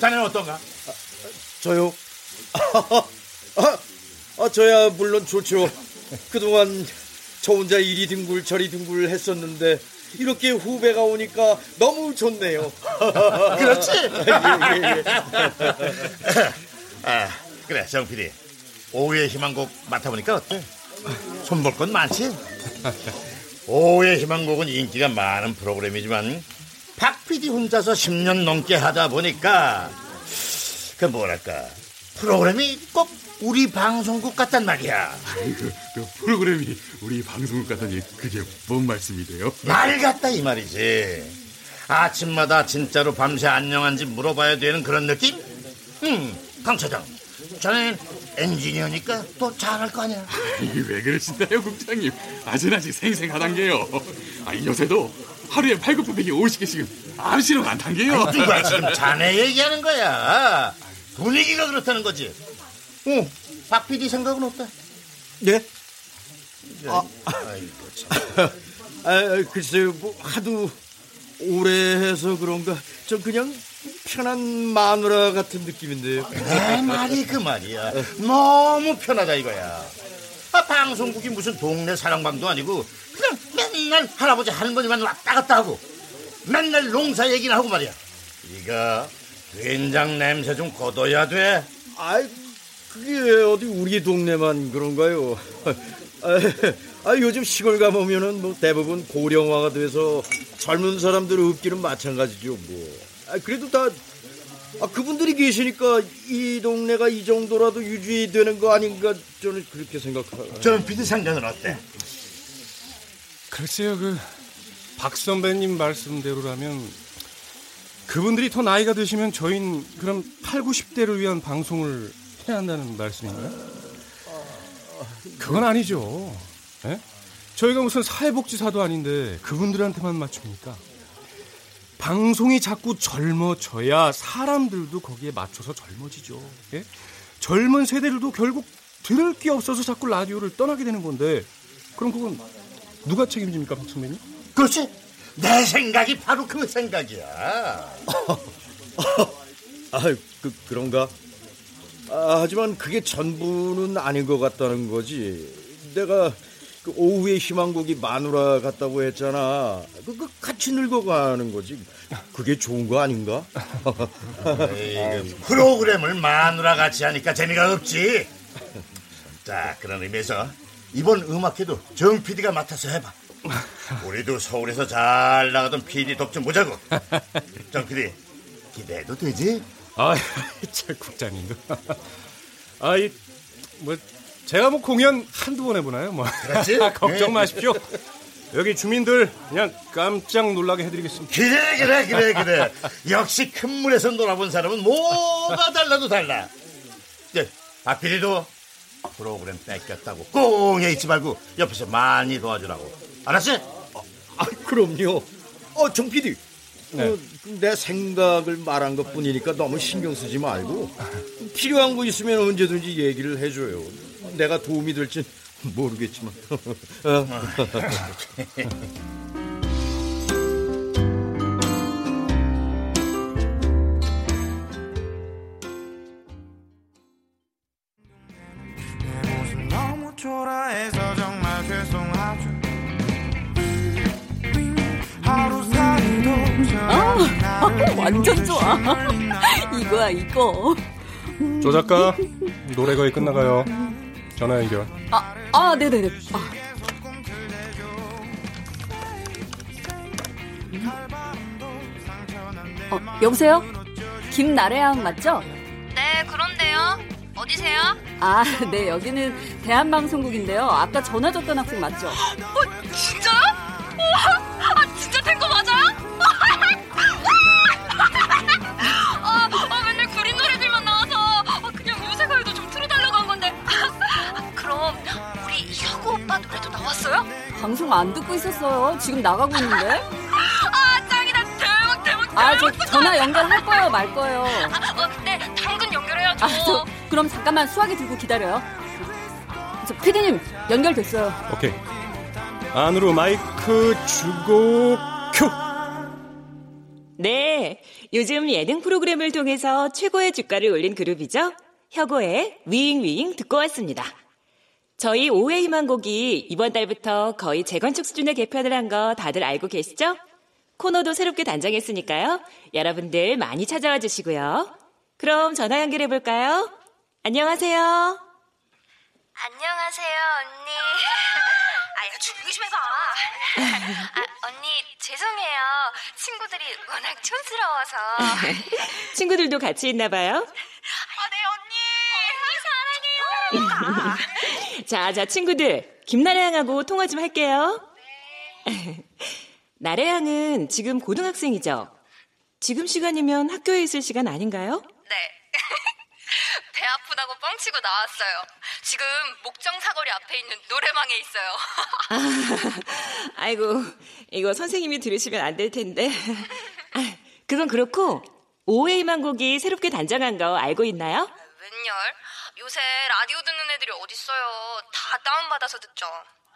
자네는 0.00 0.24
어떤가? 0.24 0.58
저요? 1.60 1.92
아, 2.52 3.04
아, 4.38 4.48
저야 4.50 4.90
물론 4.90 5.24
좋죠. 5.24 5.70
그동안 6.30 6.86
저 7.42 7.52
혼자 7.52 7.78
이리 7.78 8.06
둥글 8.06 8.44
저리 8.44 8.70
둥글 8.70 9.08
했었는데 9.08 9.78
이렇게 10.18 10.50
후배가 10.50 11.00
오니까 11.02 11.58
너무 11.78 12.14
좋네요. 12.14 12.70
그렇지? 13.58 13.90
예, 13.92 14.32
예, 14.76 14.96
예. 14.98 15.04
아, 17.04 17.28
그래, 17.70 17.86
정 17.86 18.04
PD. 18.04 18.32
오후의 18.90 19.28
희망곡 19.28 19.70
맡아보니까 19.88 20.34
어때? 20.34 20.60
손볼 21.44 21.76
건 21.76 21.92
많지? 21.92 22.36
오후의 23.68 24.18
희망곡은 24.18 24.66
인기가 24.66 25.06
많은 25.06 25.54
프로그램이지만 25.54 26.42
박 26.96 27.24
PD 27.28 27.48
혼자서 27.48 27.92
10년 27.92 28.42
넘게 28.42 28.74
하다 28.74 29.06
보니까 29.06 29.88
그 30.96 31.04
뭐랄까 31.04 31.64
프로그램이 32.16 32.76
꼭 32.92 33.08
우리 33.40 33.70
방송국 33.70 34.34
같단 34.34 34.64
말이야. 34.64 35.16
그 35.94 36.04
프로그램이 36.18 36.76
우리 37.02 37.22
방송국 37.22 37.68
같다니 37.68 38.00
그게 38.16 38.42
뭔 38.66 38.84
말씀이세요? 38.84 39.54
말 39.62 39.96
같다 40.00 40.28
이 40.28 40.42
말이지. 40.42 41.22
아침마다 41.86 42.66
진짜로 42.66 43.14
밤새 43.14 43.46
안녕한지 43.46 44.06
물어봐야 44.06 44.58
되는 44.58 44.82
그런 44.82 45.06
느낌? 45.06 45.40
응, 46.02 46.36
강 46.64 46.76
차장. 46.76 47.04
자네는 47.60 47.98
엔지니어니까 48.36 49.24
또 49.38 49.56
잘할 49.56 49.92
거 49.92 50.02
아니야. 50.02 50.26
아니, 50.58 50.80
왜 50.88 51.02
그러신다요, 51.02 51.62
국장님? 51.62 52.10
아직 52.46 52.72
아직 52.72 52.92
생생하단 52.92 53.54
게요. 53.54 53.86
아, 54.46 54.54
요새도 54.54 55.12
하루에 55.50 55.78
팔굽혀펴기 55.78 56.30
50개씩은 56.30 56.86
아무시로 57.18 57.62
안 57.68 57.76
탄게요. 57.76 58.22
아니, 58.22 58.38
누가 58.38 58.62
지금 58.62 58.92
자네 58.94 59.36
얘기하는 59.38 59.82
거야? 59.82 60.74
분위기가 61.16 61.66
그렇다는 61.66 62.02
거지. 62.02 62.34
응, 63.08 63.30
박 63.68 63.86
PD 63.86 64.08
생각은 64.08 64.42
어때? 64.42 64.66
네? 65.40 65.64
아, 66.86 67.02
아이고 67.24 67.90
참. 67.94 68.48
아, 69.04 69.42
글쎄요, 69.52 69.92
뭐 69.92 70.16
하도 70.20 70.70
오래 71.40 71.70
해서 71.70 72.38
그런가. 72.38 72.78
전 73.06 73.20
그냥 73.22 73.52
편한 74.04 74.38
마누라 74.40 75.32
같은 75.32 75.60
느낌인데요. 75.62 76.28
내 76.30 76.82
말이 76.82 77.24
그 77.26 77.36
말이야. 77.36 77.92
너무 78.18 78.96
편하다 78.98 79.34
이거야. 79.34 79.84
아, 80.52 80.64
방송국이 80.66 81.28
무슨 81.30 81.56
동네 81.58 81.94
사랑방도 81.96 82.48
아니고 82.48 82.84
그냥 83.14 83.38
맨날 83.54 84.08
할아버지 84.16 84.50
할머니만 84.50 85.00
왔다 85.00 85.34
갔다 85.34 85.56
하고 85.56 85.78
맨날 86.44 86.90
농사 86.90 87.30
얘기나 87.30 87.56
하고 87.56 87.68
말이야. 87.68 87.92
이거 88.56 89.08
된장 89.52 90.18
냄새 90.18 90.54
좀 90.54 90.72
걷어야 90.72 91.28
돼. 91.28 91.64
아이, 91.96 92.26
그게 92.92 93.42
어디 93.42 93.66
우리 93.66 94.02
동네만 94.02 94.72
그런가요? 94.72 95.38
아, 96.22 96.30
아, 97.04 97.16
요즘 97.16 97.44
시골 97.44 97.78
가보면은 97.78 98.42
뭐 98.42 98.54
대부분 98.60 99.06
고령화가 99.06 99.72
돼서 99.72 100.22
젊은 100.58 100.98
사람들 100.98 101.38
없기는 101.40 101.80
마찬가지죠, 101.80 102.58
뭐. 102.68 103.09
아, 103.30 103.38
그래도 103.38 103.70
다, 103.70 103.88
아, 104.80 104.86
그분들이 104.88 105.34
계시니까 105.34 106.02
이 106.28 106.60
동네가 106.62 107.08
이 107.08 107.24
정도라도 107.24 107.82
유지되는 107.84 108.58
거 108.58 108.72
아닌가 108.72 109.14
저는 109.40 109.64
그렇게 109.70 109.98
생각하고. 109.98 110.60
전 110.60 110.84
PD 110.84 111.04
상견은 111.04 111.44
어때? 111.44 111.78
글쎄요, 113.50 113.96
그, 113.98 114.18
박 114.98 115.16
선배님 115.16 115.78
말씀대로라면, 115.78 116.88
그분들이 118.06 118.50
더 118.50 118.62
나이가 118.62 118.92
드시면 118.92 119.32
저희는 119.32 119.86
그럼 119.98 120.24
8, 120.42 120.62
90대를 120.62 121.18
위한 121.18 121.40
방송을 121.40 122.12
해야 122.48 122.56
한다는 122.58 122.96
말씀인가요? 122.96 123.70
그건 125.38 125.62
아니죠. 125.62 126.36
예? 126.86 127.00
저희가 127.54 127.82
무슨 127.82 128.02
사회복지사도 128.02 128.82
아닌데 128.82 129.38
그분들한테만 129.42 130.16
맞춥니까? 130.16 130.76
방송이 132.00 132.60
자꾸 132.60 132.98
젊어져야 132.98 134.10
사람들도 134.12 135.00
거기에 135.00 135.30
맞춰서 135.30 135.72
젊어지죠. 135.72 136.40
예? 136.74 136.82
젊은 137.38 137.86
세대들도 137.86 138.32
결국 138.32 138.64
들을 139.02 139.32
게 139.34 139.50
없어서 139.50 139.82
자꾸 139.82 140.08
라디오를 140.08 140.56
떠나게 140.56 140.84
되는 140.84 141.02
건데 141.02 141.44
그럼 141.96 142.12
그건 142.12 142.38
누가 143.06 143.26
책임집니까, 143.26 143.74
박 143.74 143.88
선배님? 143.88 144.18
그렇지. 144.54 144.88
내 145.36 145.64
생각이 145.64 146.18
바로 146.18 146.46
그 146.46 146.66
생각이야. 146.66 147.24
아, 149.92 150.00
그, 150.42 150.52
그런가? 150.68 151.08
아, 152.10 152.40
하지만 152.40 152.76
그게 152.76 153.00
전부는 153.00 153.96
아닌 153.96 154.26
것 154.26 154.38
같다는 154.38 154.90
거지. 154.90 155.54
내가 155.94 156.32
그 156.82 156.92
오후에 156.96 157.36
희망곡이 157.36 157.96
마누라 157.96 158.60
같다고 158.60 159.02
했잖아. 159.02 159.82
그, 160.06 160.16
그 160.16 160.28
같이 160.40 160.72
늙어가는 160.72 161.52
거지. 161.52 161.78
그게 162.32 162.58
좋은 162.58 162.88
거 162.88 163.00
아닌가? 163.00 163.44
에이, 164.76 164.94
그 164.94 165.36
프로그램을 165.46 166.14
마누라 166.14 166.76
같이 166.76 167.04
하니까 167.04 167.34
재미가 167.34 167.74
없지. 167.74 168.26
자, 169.44 169.76
그런 169.80 170.02
의미에서 170.02 170.48
이번 170.94 171.20
음악회도 171.22 171.78
정 171.94 172.22
PD가 172.22 172.50
맡아서 172.52 172.88
해봐. 172.88 173.12
우리도 174.06 174.38
서울에서 174.38 174.86
잘 174.86 175.52
나가던 175.52 175.84
PD 175.84 176.16
덕좀 176.16 176.44
보자고. 176.44 176.76
정 177.70 177.86
PD, 177.86 178.10
기대해도 178.74 179.16
되지? 179.16 179.62
아, 179.96 180.14
참 180.72 180.96
국장님도. 180.98 181.54
아 182.80 182.96
이 182.96 183.10
뭐 183.80 183.96
제가 184.50 184.68
뭐 184.68 184.80
공연 184.80 185.24
한두 185.30 185.62
번 185.62 185.76
해보나요? 185.76 186.10
뭐 186.10 186.26
그렇지? 186.42 186.76
걱정 186.98 187.28
네. 187.28 187.28
마십시오. 187.28 187.72
여기 188.54 188.74
주민들 188.74 189.30
그냥 189.48 189.72
깜짝 189.92 190.52
놀라게 190.52 190.86
해드리겠습니다. 190.86 191.32
그래, 191.32 191.76
그래, 191.78 192.06
그래, 192.08 192.32
그래. 192.32 192.72
역시 193.10 193.52
큰 193.52 193.70
물에서 193.70 194.10
놀아본 194.10 194.50
사람은 194.50 194.82
뭐가 194.82 195.70
달라도 195.72 196.08
달라. 196.08 196.48
이제 197.30 197.48
박 197.84 198.00
PD도 198.00 198.44
프로그램 199.16 199.56
뺏겼다고 199.64 200.24
꽁에 200.32 200.90
있지 200.90 201.06
말고 201.06 201.38
옆에서 201.56 201.86
많이 201.86 202.40
도와주라고. 202.40 202.92
알았지? 203.26 203.52
아, 204.36 204.44
그럼요. 204.66 205.22
어, 205.74 205.92
정 205.92 206.10
PD. 206.10 206.34
네. 206.90 207.04
어, 207.04 207.16
내 207.44 207.76
생각을 207.76 208.56
말한 208.56 208.96
것 208.96 209.12
뿐이니까 209.12 209.54
너무 209.54 209.78
신경 209.78 210.12
쓰지 210.12 210.38
말고 210.38 210.90
필요한 211.54 211.94
거 211.96 212.04
있으면 212.04 212.40
언제든지 212.40 212.98
얘기를 212.98 213.38
해줘요. 213.38 214.09
내가 214.36 214.60
도움이 214.62 214.94
될진 214.94 215.24
모르겠지만. 215.74 216.32
어. 217.04 217.26
사이도 235.64 236.30
아, 236.82 237.16
완전 237.96 238.44
좋아. 238.44 238.76
이거야, 239.80 240.10
이거. 240.10 240.74
조 241.62 241.72
작가 241.72 242.14
노래 242.74 242.94
거의 242.94 243.12
끝나가요. 243.12 243.64
전화 244.40 244.54
연결. 244.58 244.86
아, 245.10 245.34
아, 245.52 245.74
네네네. 245.74 246.08
아. 246.32 246.50
어, 252.90 253.00
여보세요? 253.20 253.62
김나래양 254.30 255.02
맞죠? 255.02 255.42
네, 255.94 256.24
그런데요. 256.26 256.98
어디세요? 257.36 257.80
아, 258.20 258.42
네, 258.70 258.88
여기는 258.88 259.62
대한방송국인데요. 259.62 260.62
아까 260.64 261.02
전화 261.02 261.30
줬던 261.30 261.58
학생 261.58 261.78
맞죠? 261.78 262.08
어, 262.08 262.12
진짜요? 262.90 263.42
우와, 263.98 264.74
아, 264.74 264.89
방송 277.60 277.92
안 277.92 278.12
듣고 278.14 278.34
있었어요. 278.34 278.96
지금 278.98 279.20
나가고 279.20 279.54
있는데. 279.56 280.00
아, 280.72 281.08
짱이다. 281.08 281.44
대박, 281.58 282.04
대박. 282.04 282.38
아, 282.38 282.58
저 282.58 282.70
전화 282.86 283.16
연결할 283.18 283.64
거예요, 283.64 283.90
말 283.90 284.14
거예요. 284.14 284.44
아, 284.44 285.02
어, 285.02 285.08
네, 285.24 285.38
당근 285.54 285.92
연결해요, 285.92 286.30
저. 286.38 286.46
아, 286.46 286.48
저 286.64 286.84
그럼 287.10 287.28
잠깐만 287.28 287.66
수화기 287.66 287.96
들고 287.96 288.16
기다려요. 288.16 288.62
저 289.86 289.94
피디님 289.96 290.40
연결됐어요. 290.70 291.32
오케이. 291.52 291.72
안으로 292.72 293.12
마이크 293.12 293.94
주고 294.06 294.96
큐. 295.34 295.50
네, 297.18 297.82
요즘 298.14 298.48
예능 298.48 298.80
프로그램을 298.80 299.32
통해서 299.32 299.90
최고의 299.92 300.32
주가를 300.32 300.70
올린 300.70 300.94
그룹이죠. 300.94 301.52
혁오의 301.90 302.60
위잉위잉 302.66 303.34
듣고 303.36 303.56
왔습니다. 303.58 304.04
저희 305.00 305.30
5회 305.30 305.62
희망곡이 305.62 306.46
이번 306.50 306.72
달부터 306.74 307.36
거의 307.36 307.64
재건축 307.64 308.04
수준의 308.04 308.34
개편을 308.34 308.72
한 308.74 308.90
거 308.90 309.14
다들 309.14 309.42
알고 309.44 309.68
계시죠? 309.68 310.16
코너도 310.76 311.12
새롭게 311.14 311.44
단장했으니까요. 311.44 312.40
여러분들 312.74 313.36
많이 313.36 313.66
찾아와 313.66 313.98
주시고요. 313.98 314.76
그럼 315.16 315.54
전화 315.54 315.80
연결해 315.80 316.06
볼까요? 316.08 316.68
안녕하세요. 317.22 317.78
안녕하세요, 319.42 320.18
언니. 320.40 320.70
아야, 322.00 322.10
조용히 322.18 322.52
좀 322.52 322.64
해봐. 322.64 322.76
아, 322.76 324.48
언니, 324.48 324.68
죄송해요. 324.98 325.60
친구들이 326.16 326.64
워낙 326.88 327.22
촌스러워서. 327.22 327.96
친구들도 329.14 329.58
같이 329.60 329.88
있나 329.90 330.08
봐요. 330.08 330.34
아, 330.34 331.28
네, 331.30 331.36
언니. 331.52 331.74
언니, 333.52 333.62
사랑해요. 333.86 334.29
자, 334.90 335.12
자, 335.12 335.24
친구들. 335.24 336.00
김나래양하고 336.08 336.82
통화 336.82 337.06
좀 337.06 337.20
할게요. 337.20 337.80
나래양은 339.78 340.68
지금 340.68 340.98
고등학생이죠? 340.98 341.96
지금 342.58 342.88
시간이면 342.88 343.50
학교에 343.50 343.84
있을 343.84 344.02
시간 344.02 344.26
아닌가요? 344.26 344.82
네. 345.08 345.16
배 346.74 346.84
아프다고 346.84 347.34
뻥치고 347.40 347.78
나왔어요. 347.78 348.42
지금 348.82 349.06
목정 349.44 349.78
사거리 349.78 350.10
앞에 350.10 350.38
있는 350.40 350.56
노래방에 350.68 351.14
있어요. 351.18 351.56
아, 353.38 353.42
아이고, 353.44 353.84
이거 354.32 354.52
선생님이 354.52 354.98
들으시면 354.98 355.40
안 355.40 355.56
될 355.56 355.70
텐데. 355.70 356.10
아, 356.94 357.16
그건 357.46 357.68
그렇고, 357.68 358.24
5회 358.66 358.98
희망곡이 358.98 359.60
새롭게 359.60 359.88
단장한 359.90 360.36
거 360.36 360.56
알고 360.56 360.82
있나요? 360.82 361.18
웬열? 361.60 362.19
요새 362.60 362.80
라디오 363.08 363.40
듣는 363.40 363.70
애들이 363.70 363.90
어딨어요. 363.90 364.82
다 364.92 365.18
다운받아서 365.18 365.78
듣죠. 365.78 366.06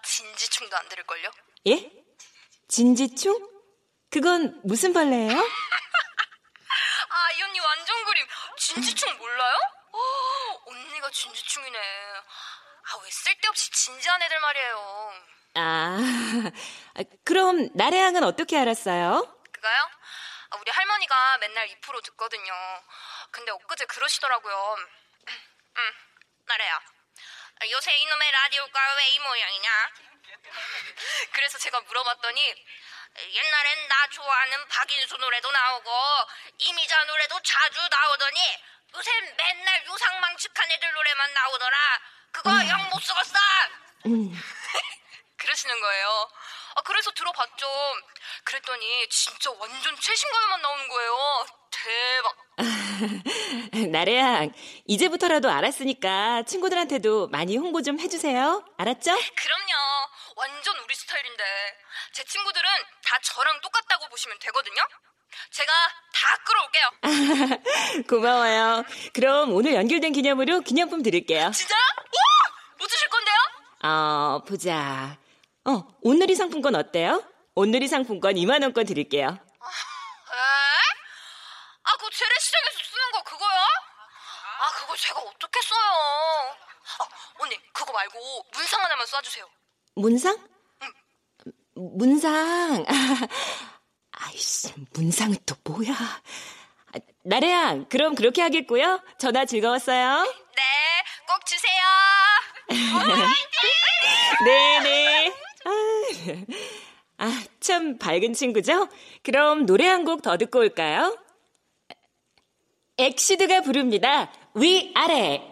진지충도 0.02 0.76
안 0.76 0.86
들을걸요? 0.90 1.30
예? 1.68 1.90
진지충? 2.68 3.48
그건 4.10 4.60
무슨 4.64 4.92
벌레예요? 4.92 5.32
아, 7.08 7.32
이 7.32 7.42
언니 7.42 7.58
완전 7.58 8.04
그림. 8.04 8.26
진지충 8.58 9.16
몰라요? 9.16 9.56
어, 9.92 10.62
언니가 10.66 11.10
진지충이네. 11.10 11.78
아, 11.78 12.96
왜 13.02 13.10
쓸데없이 13.10 13.70
진지한 13.72 14.20
애들 14.20 14.38
말이에요. 14.40 15.12
아, 15.54 15.98
그럼 17.24 17.70
나래양은 17.74 18.24
어떻게 18.24 18.58
알았어요? 18.58 19.22
그거요? 19.52 19.90
아, 20.50 20.56
우리 20.60 20.70
할머니가 20.70 21.38
맨날 21.38 21.66
2% 21.68 22.02
듣거든요. 22.04 22.52
근데 23.30 23.52
엊그제 23.52 23.86
그러시더라고요. 23.86 24.76
응, 25.76 25.92
나래야. 26.46 26.80
요새 27.70 27.96
이놈의 27.96 28.30
라디오가 28.30 28.94
왜 28.96 29.08
이 29.14 29.18
모양이냐? 29.20 29.90
그래서 31.32 31.58
제가 31.58 31.80
물어봤더니 31.80 32.64
옛날엔 33.16 33.88
나 33.88 34.08
좋아하는 34.08 34.68
박인수 34.68 35.16
노래도 35.16 35.50
나오고 35.50 35.90
이미자 36.58 37.04
노래도 37.04 37.40
자주 37.42 37.88
나오더니 37.88 38.58
요샌 38.94 39.36
맨날 39.36 39.86
요상망측한 39.86 40.70
애들 40.72 40.92
노래만 40.92 41.32
나오더라. 41.34 42.00
그거 42.32 42.50
영 42.68 42.90
못 42.90 43.00
쓰겠어. 43.00 43.38
그러시는 45.36 45.80
거예요. 45.80 46.30
아, 46.76 46.82
그래서 46.82 47.10
들어봤죠. 47.12 47.66
그랬더니 48.44 49.08
진짜 49.08 49.50
완전 49.58 49.96
최신 50.00 50.28
가요만 50.30 50.62
나오는 50.62 50.88
거예요. 50.88 51.46
대박. 51.70 52.36
나래양, 53.92 54.52
이제부터라도 54.86 55.50
알았으니까 55.50 56.42
친구들한테도 56.44 57.28
많이 57.28 57.56
홍보 57.56 57.82
좀 57.82 57.98
해주세요. 58.00 58.64
알았죠? 58.78 59.12
그럼요. 59.12 59.72
완전 60.36 60.76
우리 60.78 60.94
스타일인데. 60.94 61.44
제 62.12 62.24
친구들은 62.24 62.68
다 63.04 63.18
저랑 63.22 63.60
똑같다고 63.60 64.08
보시면 64.08 64.38
되거든요. 64.40 64.82
제가 65.50 65.72
다 66.12 66.36
끌어올게요. 66.44 68.02
고마워요. 68.08 68.84
그럼 69.12 69.52
오늘 69.52 69.74
연결된 69.74 70.12
기념으로 70.12 70.60
기념품 70.60 71.02
드릴게요. 71.02 71.50
진짜요? 71.50 71.80
우와! 71.98 72.56
뭐 72.78 72.86
주실 72.86 73.08
건데요? 73.08 73.34
어, 73.82 74.44
보자. 74.46 75.18
어, 75.66 75.86
온누리 76.02 76.34
상품권 76.34 76.74
어때요? 76.74 77.22
온누리 77.54 77.88
상품권 77.88 78.34
2만원권 78.34 78.86
드릴게요. 78.86 79.28
에? 79.28 79.34
아, 81.84 81.92
그거 81.96 82.10
재래시장에서 82.10 82.78
쓰는 82.90 83.10
거 83.12 83.22
그거요? 83.22 83.58
아, 84.60 84.70
그거 84.76 84.94
제가 84.96 85.20
어떻게 85.20 85.60
써요? 85.62 86.56
아, 87.00 87.08
언니, 87.40 87.56
그거 87.72 87.92
말고 87.92 88.46
문상 88.52 88.82
하나만 88.82 89.06
쏴주세요. 89.06 89.48
문상? 89.94 90.36
문상. 91.74 92.84
아이씨, 94.12 94.72
문상은 94.92 95.36
또 95.46 95.54
뭐야? 95.64 95.92
아, 95.92 96.98
나래양, 97.24 97.86
그럼 97.88 98.14
그렇게 98.14 98.42
하겠고요. 98.42 99.00
전화 99.18 99.44
즐거웠어요. 99.46 100.24
네, 100.24 100.62
꼭 101.26 101.44
주세요. 101.46 101.72
네네. 104.44 105.32
아, 105.64 105.70
아, 107.18 107.42
참 107.60 107.98
밝은 107.98 108.32
친구죠? 108.34 108.88
그럼 109.22 109.66
노래 109.66 109.86
한 109.86 110.04
곡 110.04 110.22
더 110.22 110.36
듣고 110.36 110.58
올까요? 110.60 111.16
엑시드가 112.98 113.62
부릅니다. 113.62 114.30
위아래. 114.54 115.42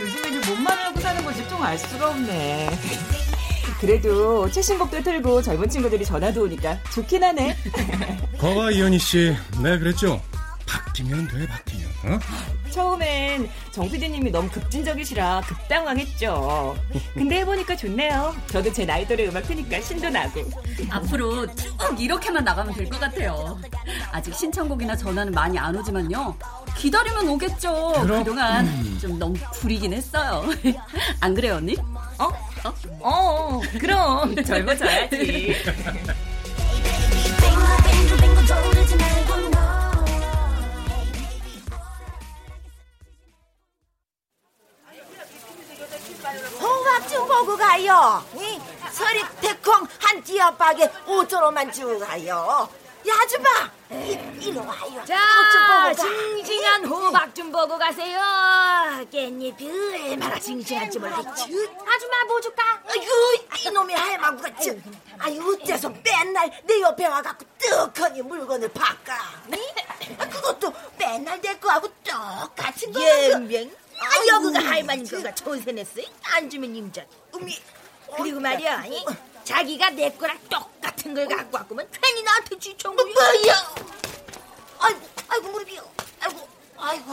요즘에는 0.00 0.40
몸만 0.48 0.78
알고 0.78 1.00
사는 1.00 1.24
건지 1.24 1.48
좀 1.48 1.62
알 1.62 1.78
수가 1.78 2.10
없네. 2.10 2.70
그래도 3.80 4.48
최신곡도 4.50 5.02
틀고 5.02 5.42
젊은 5.42 5.68
친구들이 5.68 6.04
전화도 6.04 6.42
오니까 6.42 6.78
좋긴 6.94 7.22
하네. 7.24 7.56
거봐 8.38 8.70
이현희 8.72 8.98
씨, 8.98 9.34
내가 9.62 9.78
그랬죠. 9.78 10.20
바뀌면 10.72 11.28
돼, 11.28 11.46
바뀌면. 11.46 11.90
어? 12.04 12.18
처음엔 12.70 13.48
정 13.70 13.88
PD님이 13.90 14.30
너무 14.30 14.48
급진적이시라 14.50 15.42
급당황했죠. 15.42 16.76
근데 17.14 17.40
해보니까 17.40 17.76
좋네요. 17.76 18.34
저도 18.48 18.72
제 18.72 18.84
나이대로 18.86 19.24
음악 19.24 19.42
트니까 19.46 19.80
신도 19.80 20.08
나고. 20.08 20.40
앞으로 20.90 21.54
쭉 21.54 21.76
이렇게만 22.00 22.42
나가면 22.44 22.74
될 22.74 22.88
것 22.88 22.98
같아요. 23.00 23.58
아직 24.10 24.34
신청곡이나 24.34 24.96
전화는 24.96 25.32
많이 25.32 25.58
안 25.58 25.76
오지만요. 25.76 26.36
기다리면 26.76 27.28
오겠죠. 27.28 27.92
그럼- 28.02 28.24
그동안 28.24 28.66
음. 28.66 28.98
좀 29.00 29.18
너무 29.18 29.34
구리긴 29.60 29.92
했어요. 29.92 30.44
안 31.20 31.34
그래요, 31.34 31.56
언니? 31.56 31.76
어? 32.18 32.24
어? 32.64 32.74
어, 33.00 33.60
그럼 33.78 34.34
젊어져야지. 34.44 35.54
가요. 47.92 48.24
이 48.36 48.58
서리 48.90 49.22
대콩 49.40 49.86
한 50.00 50.22
띠아박에 50.22 50.88
5천 51.06 51.42
원만 51.42 51.70
주고 51.70 51.98
가요. 51.98 52.68
야 53.08 53.12
아줌마 53.20 53.48
이, 53.90 54.18
이리 54.40 54.56
와요. 54.56 55.02
자, 55.06 55.18
보고 55.66 55.96
가. 55.96 56.08
싱싱한 56.08 56.84
호박 56.86 57.34
좀 57.34 57.52
보고 57.52 57.76
가세요. 57.76 58.18
깻잎이 59.12 60.10
얼마나 60.10 60.38
싱싱한지 60.38 60.98
모르겠지. 60.98 61.42
아줌마 61.86 62.24
뭐 62.28 62.40
줄까? 62.40 62.62
아이고 62.88 63.04
이놈의 63.66 63.96
할망구가 63.96 64.56
저 64.56 64.70
아유 65.18 65.58
어째서 65.60 65.92
맨날 66.02 66.50
내 66.64 66.80
옆에 66.80 67.06
와갖고 67.06 67.44
떡하니 67.60 68.22
물건을 68.22 68.72
바꿔 68.72 69.12
이? 69.54 70.14
아, 70.18 70.26
그것도 70.28 70.72
맨날 70.96 71.40
내 71.40 71.58
거하고 71.58 71.88
똑같은 72.04 72.92
거야 72.92 73.30
연병. 73.30 73.70
아, 74.00 74.26
여기가 74.28 74.60
할머니 74.64 75.08
거가 75.08 75.34
조세냈어. 75.34 76.00
안 76.34 76.48
주면 76.48 76.74
임자. 76.74 77.04
음이 77.34 77.58
그리고 78.16 78.40
말이야, 78.40 78.84
이? 78.86 79.04
자기가 79.44 79.90
내 79.90 80.10
거랑 80.12 80.38
똑같은 80.48 81.14
걸 81.14 81.26
갖고 81.26 81.56
왔구만 81.56 81.86
괜히 82.00 82.22
나한테 82.22 82.58
지청 82.58 82.94
뭐, 82.94 83.04
뭐야 83.04 83.54
아이고 84.78 85.00
아이고 85.28 85.48
무릎이요 85.48 85.82
아이고 86.20 86.48
아이고 86.78 87.12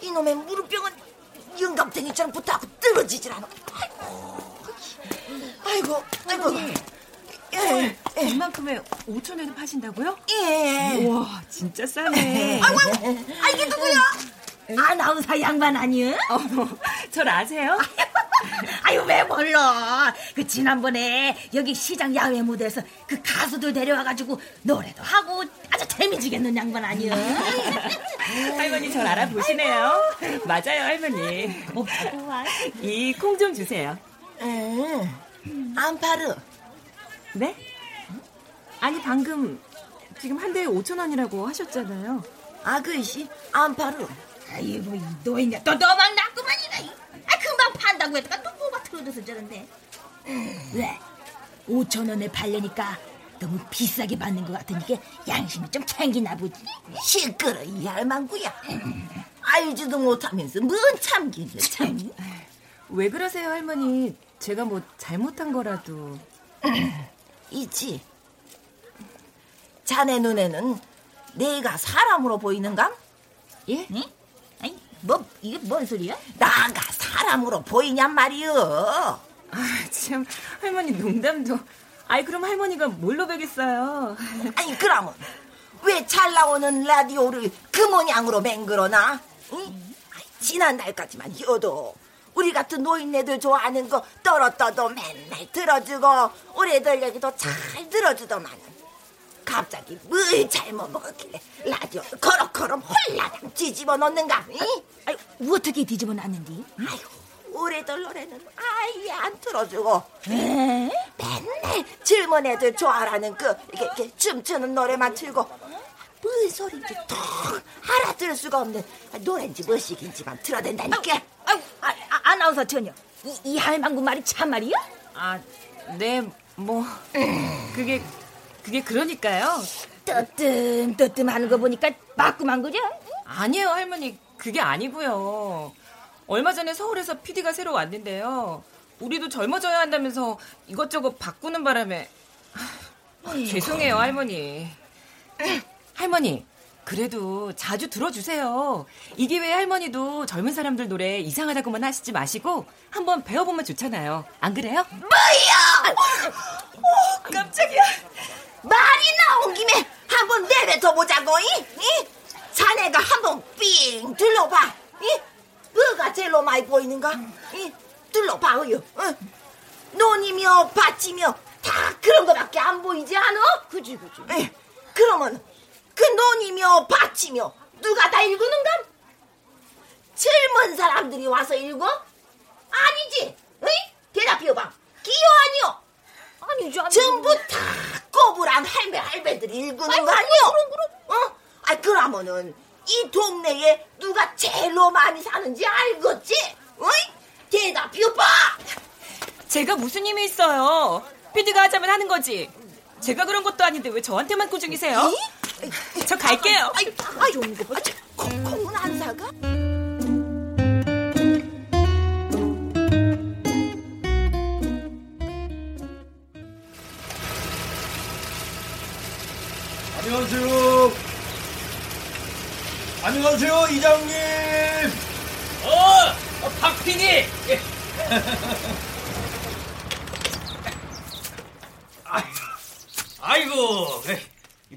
이놈의 0.00 0.34
무릎병은 0.36 0.92
영감탱이처럼 1.60 2.32
붙어갖고 2.32 2.66
떨어지질 2.80 3.32
않아 3.32 3.46
아이고 5.64 6.02
아이고 6.28 6.54
예, 7.54 7.96
예. 8.16 8.28
이만큼에 8.28 8.80
5천 9.06 9.38
원에 9.38 9.54
파신다고요? 9.54 10.16
예. 10.30 11.04
우와, 11.04 11.42
진짜 11.50 11.86
싸네. 11.86 12.62
아이고, 12.62 12.78
아 13.42 13.48
이게 13.50 13.66
누구야? 13.66 14.00
아나운서 14.78 15.40
양반 15.40 15.76
아니야? 15.76 16.16
어머, 16.30 16.68
절 17.10 17.28
아세요? 17.28 17.78
아유 18.82 19.00
왜 19.06 19.22
몰라 19.22 20.12
그 20.34 20.44
지난번에 20.44 21.36
여기 21.54 21.72
시장 21.74 22.12
야외 22.14 22.42
무대에서 22.42 22.80
그 23.06 23.20
가수들 23.22 23.72
데려와가지고 23.72 24.40
노래도 24.62 25.00
하고 25.02 25.44
아주 25.70 25.86
재미지겠는 25.86 26.56
양반 26.56 26.84
아니야 26.84 27.14
할머니 28.56 28.90
절 28.92 29.06
알아보시네요. 29.06 30.00
맞아요, 30.44 30.82
할머니. 30.82 31.54
이 32.82 33.12
콩 33.18 33.38
좀 33.38 33.54
주세요. 33.54 33.96
음, 34.40 35.74
안 35.76 35.98
팔어. 35.98 36.34
네? 37.34 37.54
아니, 38.80 39.00
방금 39.02 39.60
지금 40.20 40.36
한 40.38 40.52
대에 40.52 40.66
5천 40.66 40.98
원이라고 40.98 41.46
하셨잖아요. 41.48 42.22
아그씨 42.64 43.28
안 43.52 43.74
팔어. 43.74 44.06
아이고 44.52 44.94
이 44.94 45.00
노인네 45.24 45.62
또 45.64 45.74
너만 45.74 46.14
났구만이다 46.14 46.78
이. 46.80 46.90
아 47.26 47.38
금방 47.38 47.72
판다고 47.74 48.16
했다가 48.16 48.42
또 48.42 48.56
뭐가 48.58 48.82
틀어져서 48.84 49.24
저런데 49.24 49.66
왜 50.74 50.98
5천 51.68 52.08
원에 52.08 52.28
팔려니까 52.30 52.98
너무 53.38 53.58
비싸게 53.70 54.18
받는 54.18 54.44
것 54.44 54.52
같으니까 54.52 55.02
양심이 55.26 55.68
좀 55.70 55.84
챙기나 55.84 56.36
보지 56.36 56.62
시끄러 57.02 57.62
이 57.62 57.86
할망구야. 57.86 58.52
알지도 59.40 59.98
못하면서 59.98 60.60
뭔 60.60 60.78
참기냐 61.00 61.50
참. 61.58 62.10
왜 62.90 63.08
그러세요, 63.08 63.48
할머니? 63.48 64.16
제가 64.38 64.64
뭐 64.64 64.80
잘못한 64.98 65.52
거라도. 65.52 66.18
있지. 67.50 68.00
자네 69.84 70.18
눈에는 70.20 70.78
내가 71.34 71.76
사람으로 71.76 72.38
보이는가? 72.38 72.92
예? 73.68 73.86
응? 73.90 74.02
뭐 75.02 75.24
이게 75.40 75.58
뭔 75.62 75.84
소리야? 75.84 76.16
나가 76.38 76.80
사람으로 76.92 77.62
보이냔 77.62 78.12
말이여. 78.14 79.20
아, 79.50 79.84
참, 79.90 80.24
할머니 80.60 80.92
농담도. 80.92 81.58
아이, 82.08 82.24
그럼 82.24 82.44
할머니가 82.44 82.88
뭘로 82.88 83.26
베겠어요? 83.26 84.16
아니 84.56 84.78
그러면 84.78 85.14
왜 85.82 86.06
잘 86.06 86.32
나오는 86.32 86.84
라디오를 86.84 87.50
그 87.70 87.80
모양으로 87.82 88.40
맹글어나? 88.40 89.20
응? 89.52 89.94
지난날까지만 90.40 91.32
해도 91.32 91.94
우리 92.34 92.52
같은 92.52 92.82
노인네들 92.82 93.40
좋아하는 93.40 93.88
거 93.88 94.02
떨어떠도 94.22 94.88
맨날 94.90 95.50
들어주고 95.52 96.30
우리들 96.56 97.02
얘기도 97.02 97.34
잘 97.36 97.52
들어주더만 97.90 98.50
갑자기 99.44 99.98
뭘 100.04 100.48
잘못 100.48 100.90
먹었길래 100.90 101.40
라디오 101.64 102.02
거럭거럭 102.20 102.82
홀라당 103.08 103.52
뒤집어 103.54 103.96
놓는가? 103.96 104.46
응? 104.50 104.56
아니 105.06 105.50
어떻게 105.50 105.84
뒤집어 105.84 106.12
놨는디? 106.12 106.64
아이고 106.78 107.10
우리들 107.52 108.02
노래는 108.02 108.40
아예 108.56 109.10
안 109.12 109.40
틀어주고 109.40 110.02
에? 110.30 110.90
맨날 111.16 112.46
애들 112.46 112.76
좋아하는 112.76 113.34
그 113.36 113.44
이렇게, 113.72 113.84
이렇게 113.84 114.16
춤추는 114.16 114.74
노래만 114.74 115.14
틀고 115.14 115.46
뭔 116.22 116.50
소리인지 116.50 116.94
턱 117.08 117.62
알아들을 117.88 118.36
수가 118.36 118.60
없는 118.60 118.82
노래인지 119.20 119.64
뭐시긴지만 119.64 120.38
틀어댄다니까. 120.42 121.16
아, 121.44 121.52
아, 121.80 121.88
아, 121.88 122.20
아나운서 122.22 122.64
전혀. 122.64 122.92
이, 123.24 123.36
이 123.44 123.58
할망구 123.58 124.00
말이 124.00 124.22
참말이야? 124.24 124.76
아, 125.14 125.38
네, 125.98 126.22
뭐 126.54 126.84
그게 127.74 128.02
그게 128.62 128.82
그러니까요. 128.82 129.60
뜨뜸 130.04 130.96
뜨뜸 130.96 131.28
하는 131.28 131.48
거 131.48 131.56
보니까 131.56 131.90
맞구만 132.16 132.62
그죠? 132.62 132.78
아니에요, 133.24 133.68
할머니. 133.68 134.18
그게 134.36 134.60
아니고요. 134.60 135.72
얼마 136.26 136.52
전에 136.52 136.74
서울에서 136.74 137.20
PD가 137.20 137.52
새로 137.52 137.72
왔는데요. 137.72 138.62
우리도 139.00 139.28
젊어져야 139.28 139.80
한다면서 139.80 140.38
이것저것 140.66 141.18
바꾸는 141.18 141.64
바람에 141.64 142.08
아, 143.24 143.32
죄송해요, 143.32 143.96
할머니. 143.96 144.68
할머니, 145.94 146.46
그래도 146.84 147.52
자주 147.54 147.88
들어주세요. 147.90 148.86
이 149.16 149.26
기회에 149.28 149.52
할머니도 149.52 150.26
젊은 150.26 150.52
사람들 150.52 150.88
노래 150.88 151.18
이상하다고만 151.18 151.82
하시지 151.84 152.12
마시고 152.12 152.66
한번 152.90 153.22
배워보면 153.22 153.64
좋잖아요. 153.64 154.24
안 154.40 154.54
그래요? 154.54 154.84
뭐야? 154.90 155.94
오, 156.76 157.22
깜짝이야. 157.22 157.82
말이 158.62 159.16
나온 159.16 159.54
김에 159.54 159.72
한번 160.08 160.46
내뱉어 160.46 160.94
보자고. 160.94 161.38
이? 161.38 161.44
이? 161.80 162.08
자네가 162.52 162.98
한번 162.98 163.42
삥 163.56 164.14
둘러봐. 164.16 164.74
이? 165.02 165.20
뭐가 165.74 166.12
제일로 166.12 166.42
많이 166.42 166.64
보이는가? 166.66 167.12
이? 167.54 167.72
둘러봐요. 168.12 168.82
응? 168.98 169.16
논이며 169.92 170.70
밭이며 170.74 171.34
다 171.62 171.72
그런 172.00 172.26
거밖에 172.26 172.58
안 172.58 172.82
보이지 172.82 173.16
않아? 173.16 173.40
그지 173.70 173.96
그지. 173.96 174.22
이, 174.38 174.50
그러면 174.94 175.42
그 175.94 176.04
논이며 176.04 176.86
밭이며 176.86 177.52
누가 177.80 178.10
다 178.10 178.22
읽는가? 178.22 178.70
젊은 180.14 180.76
사람들이 180.76 181.26
와서 181.26 181.54
읽어? 181.54 181.86
아니지. 182.70 183.36
응? 183.62 183.68
대답해봐. 184.12 184.72
기여 185.02 185.14
아니요. 185.44 185.82
아니죠. 186.40 186.88
전부 186.88 187.34
다 187.48 187.58
꼬부랑 188.12 188.64
할매 188.64 188.98
할배들이 188.98 189.56
읽는 189.56 189.76
거 189.76 189.84
아니요? 189.84 190.04
그럼 190.04 190.70
그럼. 190.70 190.88
어? 191.08 191.36
아 191.64 191.80
그러면은 191.80 192.54
이 192.86 193.10
동네에 193.10 193.86
누가 193.98 194.34
제일로 194.36 194.90
많이 194.90 195.22
사는지 195.22 195.64
알겠지? 195.66 196.34
어이? 196.78 196.90
대답해봐. 197.50 198.22
제가 199.48 199.76
무슨 199.76 200.06
힘이 200.06 200.24
있어요? 200.24 201.02
PD가 201.34 201.62
하자면 201.62 201.90
하는 201.90 202.08
거지. 202.08 202.50
제가 203.00 203.24
그런 203.24 203.42
것도 203.42 203.64
아닌데 203.64 203.88
왜 203.90 204.00
저한테만 204.00 204.48
꾸중이세요? 204.48 205.12
저 206.06 206.16
갈게요. 206.16 206.72
아이, 206.74 206.92
아이, 207.20 207.32
좋은 207.32 207.56
거 207.56 207.64
보자. 207.64 207.92
콩콩은 208.16 208.76
안 208.76 208.98
사가? 208.98 209.61
안녕하세요. 220.14 220.92
안녕하세요, 223.02 223.66
이장님. 223.70 224.14
어, 225.64 226.12
박PD. 226.60 227.24
아이고, 233.22 234.02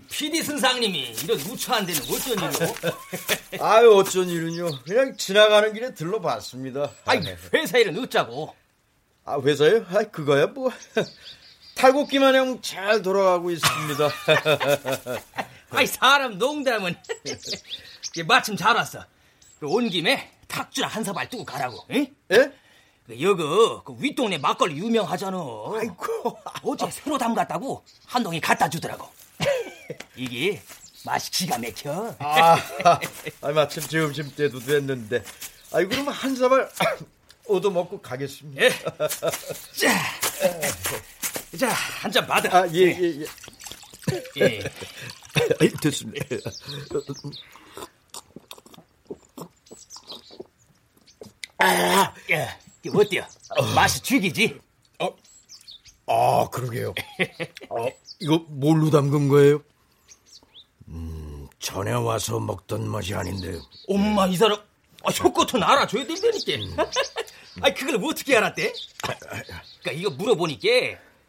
PD 0.09 0.41
선상님이 0.41 1.15
이런 1.25 1.37
누추한 1.39 1.85
데는 1.85 2.01
어쩐 2.03 2.37
일로? 2.37 2.49
아유, 3.59 3.93
어쩐 3.93 4.29
일은요. 4.29 4.83
그냥 4.85 5.17
지나가는 5.17 5.73
길에 5.73 5.93
들러봤습니다. 5.93 6.93
아이, 7.03 7.19
회사 7.53 7.77
일은 7.77 8.01
어쩌고? 8.01 8.55
아, 9.25 9.41
회사요? 9.41 9.85
아, 9.89 10.03
그거야, 10.03 10.47
뭐. 10.47 10.71
탈곡기 11.75 12.19
마냥 12.19 12.61
잘 12.61 13.01
돌아가고 13.01 13.51
있습니다. 13.51 14.09
아이, 15.71 15.85
사람 15.85 16.37
농담은. 16.37 16.95
예, 18.17 18.23
마침 18.23 18.55
잘 18.55 18.75
왔어. 18.75 19.03
그온 19.59 19.89
김에 19.89 20.31
탁주랑 20.47 20.89
한 20.89 21.03
사발 21.03 21.29
뜨고 21.29 21.43
가라고. 21.43 21.85
응? 21.91 22.07
예? 22.31 22.51
그 23.05 23.21
여기 23.21 23.43
그 23.43 23.95
윗동네 23.99 24.37
막걸리 24.37 24.77
유명하잖아. 24.77 25.37
아이고. 25.37 26.37
어제 26.63 26.89
새로 26.89 27.17
담갔다고 27.17 27.83
한 28.05 28.23
동이 28.23 28.39
갖다 28.39 28.69
주더라고. 28.69 29.07
이게 30.15 30.61
맛이 31.03 31.29
기가 31.29 31.57
막혀. 31.57 32.15
아, 32.19 32.57
아, 33.41 33.51
마침 33.51 33.83
점심 33.83 34.33
때도 34.33 34.59
됐는데. 34.59 35.23
아이, 35.73 35.85
그러면 35.85 36.13
한 36.13 36.35
사발 36.35 36.69
얻어 37.47 37.69
먹고 37.69 38.01
가겠습니다. 38.01 38.63
예. 38.63 38.69
자, 38.69 39.93
자, 41.57 41.69
한 41.69 42.11
잔 42.11 42.25
받아. 42.27 42.57
아, 42.59 42.67
예, 42.73 42.79
예, 42.79 43.19
예. 43.21 43.25
예. 44.41 44.59
아이, 45.59 45.69
됐습니다. 45.81 46.25
아, 51.57 52.13
야, 52.31 52.59
이거 52.83 52.99
어때요? 52.99 53.25
맛이 53.73 54.01
죽이지? 54.01 54.59
아, 56.07 56.47
그러게요. 56.51 56.93
어, 57.69 57.87
이거 58.19 58.37
뭘로 58.49 58.91
담근 58.91 59.27
거예요? 59.27 59.63
음, 60.87 61.47
전에 61.59 61.91
와서 61.93 62.39
먹던 62.39 62.87
맛이 62.87 63.15
아닌데요. 63.15 63.59
엄마, 63.87 64.27
이 64.27 64.35
사람, 64.35 64.59
아, 65.03 65.09
효과는 65.11 65.63
알아줘야 65.63 66.05
된다니까. 66.05 66.91
아니, 67.61 67.73
그걸 67.73 68.03
어떻게 68.03 68.35
알았대? 68.35 68.71
그니까 69.81 69.91
이거 69.93 70.09
물어보니까, 70.11 70.69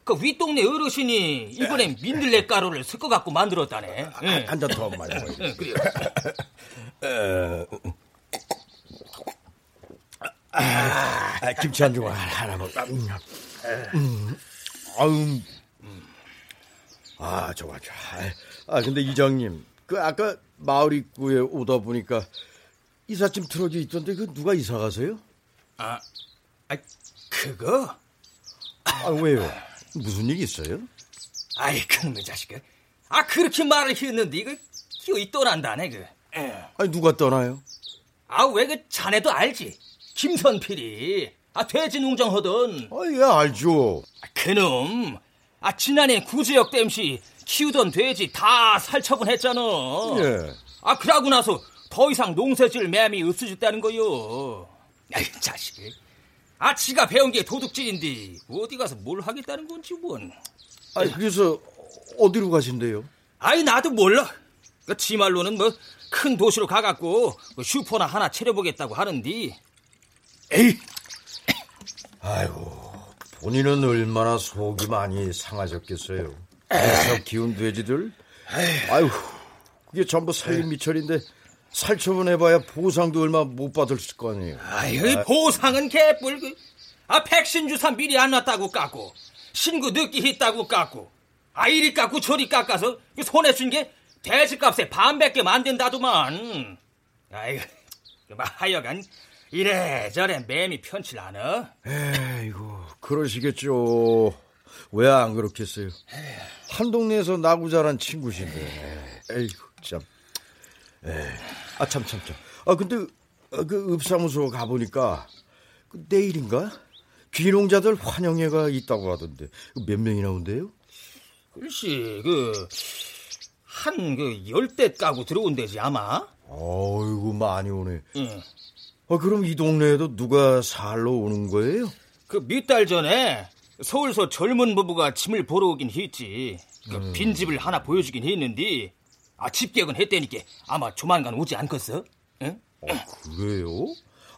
그 0.07 0.17
윗동네 0.23 0.65
어르신이 0.65 1.49
이번엔 1.51 1.97
민들레 2.01 2.47
가루를 2.47 2.85
섞어 2.85 3.09
갖고 3.09 3.33
만들었다네. 3.33 4.09
예. 4.23 4.45
한잔 4.47 4.71
더 4.71 4.89
마셔봐요. 4.89 5.35
예, 5.41 5.53
그래요. 5.55 5.75
어, 7.03 7.67
아, 10.53 11.39
아, 11.43 11.53
김치 11.61 11.83
한 11.83 11.93
조각 11.93 12.13
하나 12.13 12.57
먹. 12.57 12.71
음, 12.87 13.09
음, 13.95 14.39
아유, 14.97 15.41
아 17.19 17.53
좋아 17.53 17.77
좋아. 17.81 17.95
아 18.69 18.81
근데 18.83 19.01
이장님, 19.01 19.67
그 19.87 20.01
아까 20.01 20.37
마을 20.59 20.93
입구에 20.93 21.41
오다 21.41 21.79
보니까 21.79 22.25
이삿짐 23.09 23.47
틀어져 23.51 23.81
있던데 23.81 24.15
그 24.15 24.33
누가 24.33 24.55
이사 24.55 24.79
가세요? 24.79 25.19
아, 25.79 25.99
아, 26.69 26.77
그거? 27.29 27.97
아 28.85 29.09
왜요? 29.09 29.67
무슨 29.99 30.27
일 30.27 30.41
있어요? 30.43 30.81
아이, 31.57 31.81
그놈의 31.87 32.25
자식아. 32.25 32.59
아, 33.09 33.27
그렇게 33.27 33.65
말을 33.65 33.97
했는데, 34.01 34.39
이거, 34.39 34.55
기어이 34.91 35.31
떠난다네, 35.31 35.89
그. 35.91 36.07
예. 36.37 36.65
아니 36.77 36.91
누가 36.91 37.17
떠나요? 37.17 37.61
아, 38.29 38.45
왜 38.45 38.67
그, 38.67 38.89
자네도 38.89 39.31
알지? 39.31 39.79
김선필이. 40.15 41.33
아, 41.55 41.67
돼지 41.67 42.01
농장 42.01 42.35
하던. 42.35 42.91
아, 42.91 42.97
예, 43.13 43.23
알죠. 43.23 44.03
그놈. 44.35 45.19
아, 45.61 45.77
지난해 45.77 46.23
구제역 46.23 46.71
댐시 46.71 47.21
키우던 47.47 47.93
돼지 47.93 48.31
다 48.33 48.79
살처분했잖아. 48.79 49.61
예. 50.19 50.55
아, 50.83 50.99
그러고 50.99 51.29
나서 51.29 51.63
더 51.89 52.11
이상 52.11 52.35
농사질 52.35 52.89
매함이 52.89 53.23
없어졌다는 53.23 53.81
거요. 53.81 54.69
아이, 55.15 55.25
자식. 55.41 55.95
아, 56.59 56.75
지가 56.75 57.07
배운 57.07 57.31
게 57.31 57.45
도둑질인데, 57.45 58.39
어디 58.49 58.77
가서 58.77 58.95
뭘 58.97 59.21
하겠다는 59.21 59.69
건지, 59.69 59.95
뭔. 59.95 60.33
아니 60.95 61.13
그래서 61.13 61.61
어디로 62.19 62.51
가신대요? 62.51 63.05
아이, 63.39 63.63
나도 63.63 63.91
몰라. 63.91 64.29
그, 64.87 64.97
지 64.97 65.17
말로는 65.17 65.57
뭐, 65.59 65.71
큰 66.11 66.37
도시로 66.37 66.67
가갖고, 66.67 67.39
뭐 67.55 67.65
슈퍼나 67.65 68.07
하나 68.07 68.31
차려보겠다고 68.31 68.95
하는디. 68.95 69.55
에이! 70.53 70.79
아이고, 72.21 72.93
본인은 73.41 73.85
얼마나 73.85 74.39
속이 74.39 74.87
많이 74.87 75.33
상하셨겠어요. 75.33 76.35
그래서 76.69 77.25
기운 77.25 77.55
돼지들? 77.55 78.13
아이고, 78.91 79.11
그게 79.91 80.05
전부 80.07 80.33
살림 80.33 80.71
미철인데, 80.71 81.21
살처분 81.81 82.27
해봐야 82.29 82.61
보상도 82.61 83.21
얼마 83.21 83.45
못 83.45 83.71
받을 83.71 83.99
거 84.17 84.31
아니에요. 84.31 84.59
아유, 84.63 85.23
보상은 85.27 85.91
개뿔. 85.91 86.41
그. 86.41 86.55
아, 87.07 87.23
백신 87.23 87.69
주사 87.69 87.91
미리 87.91 88.19
안 88.19 88.31
놨다고 88.31 88.71
깎고, 88.71 89.13
신고 89.53 89.91
늦게 89.91 90.23
했다고 90.27 90.69
깎고, 90.69 91.11
아, 91.53 91.69
이리 91.69 91.93
깎고 91.93 92.21
저리 92.21 92.49
깎아서 92.49 92.99
그 93.15 93.23
손에 93.23 93.53
준게 93.55 93.93
돼지값에 94.23 94.89
반밖에 94.89 95.43
만든다더만. 95.43 96.79
아이고, 97.31 97.63
뭐 98.31 98.39
하여간 98.43 99.05
이래저래 99.51 100.45
매미 100.49 100.81
편칠 100.81 101.19
않아? 101.19 101.75
에이고, 101.87 102.87
그러시겠죠. 103.01 104.35
왜 104.93 105.09
안 105.09 105.35
그렇겠어요? 105.35 105.91
한 106.71 106.91
동네에서 106.91 107.37
나고 107.37 107.69
자란 107.69 107.99
친구신데. 107.99 109.21
에이구. 109.31 109.67
참. 109.83 110.01
에, 111.05 111.11
아, 111.79 111.87
참, 111.87 112.05
참, 112.05 112.21
참. 112.25 112.37
아, 112.65 112.75
근데, 112.75 112.97
아, 113.53 113.63
그 113.65 113.95
읍사무소 113.95 114.49
가보니까, 114.51 115.27
그 115.89 116.05
내일인가? 116.09 116.71
귀농자들 117.35 117.97
환영회가 117.97 118.71
있다고 118.71 119.13
하던데, 119.13 119.49
그몇 119.75 120.01
명이나 120.01 120.31
온대요? 120.31 120.71
글쎄, 121.53 121.89
그, 122.23 122.67
한, 123.65 124.17
그, 124.17 124.43
열대 124.49 124.93
까고 124.95 125.25
들어온 125.25 125.55
데지, 125.55 125.79
아마? 125.79 126.27
어이구, 126.49 127.35
많이 127.35 127.71
오네. 127.71 128.01
응. 128.17 128.43
아, 129.09 129.19
그럼 129.19 129.45
이 129.45 129.55
동네에도 129.55 130.17
누가 130.17 130.63
살러 130.63 131.11
오는 131.13 131.49
거예요? 131.49 131.91
그 132.27 132.39
몇 132.49 132.67
달 132.67 132.87
전에 132.87 133.47
서울서 133.83 134.29
젊은 134.31 134.75
부부가 134.75 135.13
짐을 135.15 135.47
보러 135.47 135.69
오긴 135.69 135.91
했지. 135.91 136.59
그 136.89 136.97
음. 136.97 137.13
빈집을 137.13 137.59
하나 137.59 137.83
보여주긴 137.83 138.25
했는데, 138.25 138.93
아, 139.37 139.51
집객은 139.51 139.97
했다니까 139.97 140.39
아마 140.67 140.95
조만간 140.95 141.35
오지 141.35 141.57
않겠어? 141.57 142.05
응? 142.43 142.61
그래요? 143.37 143.87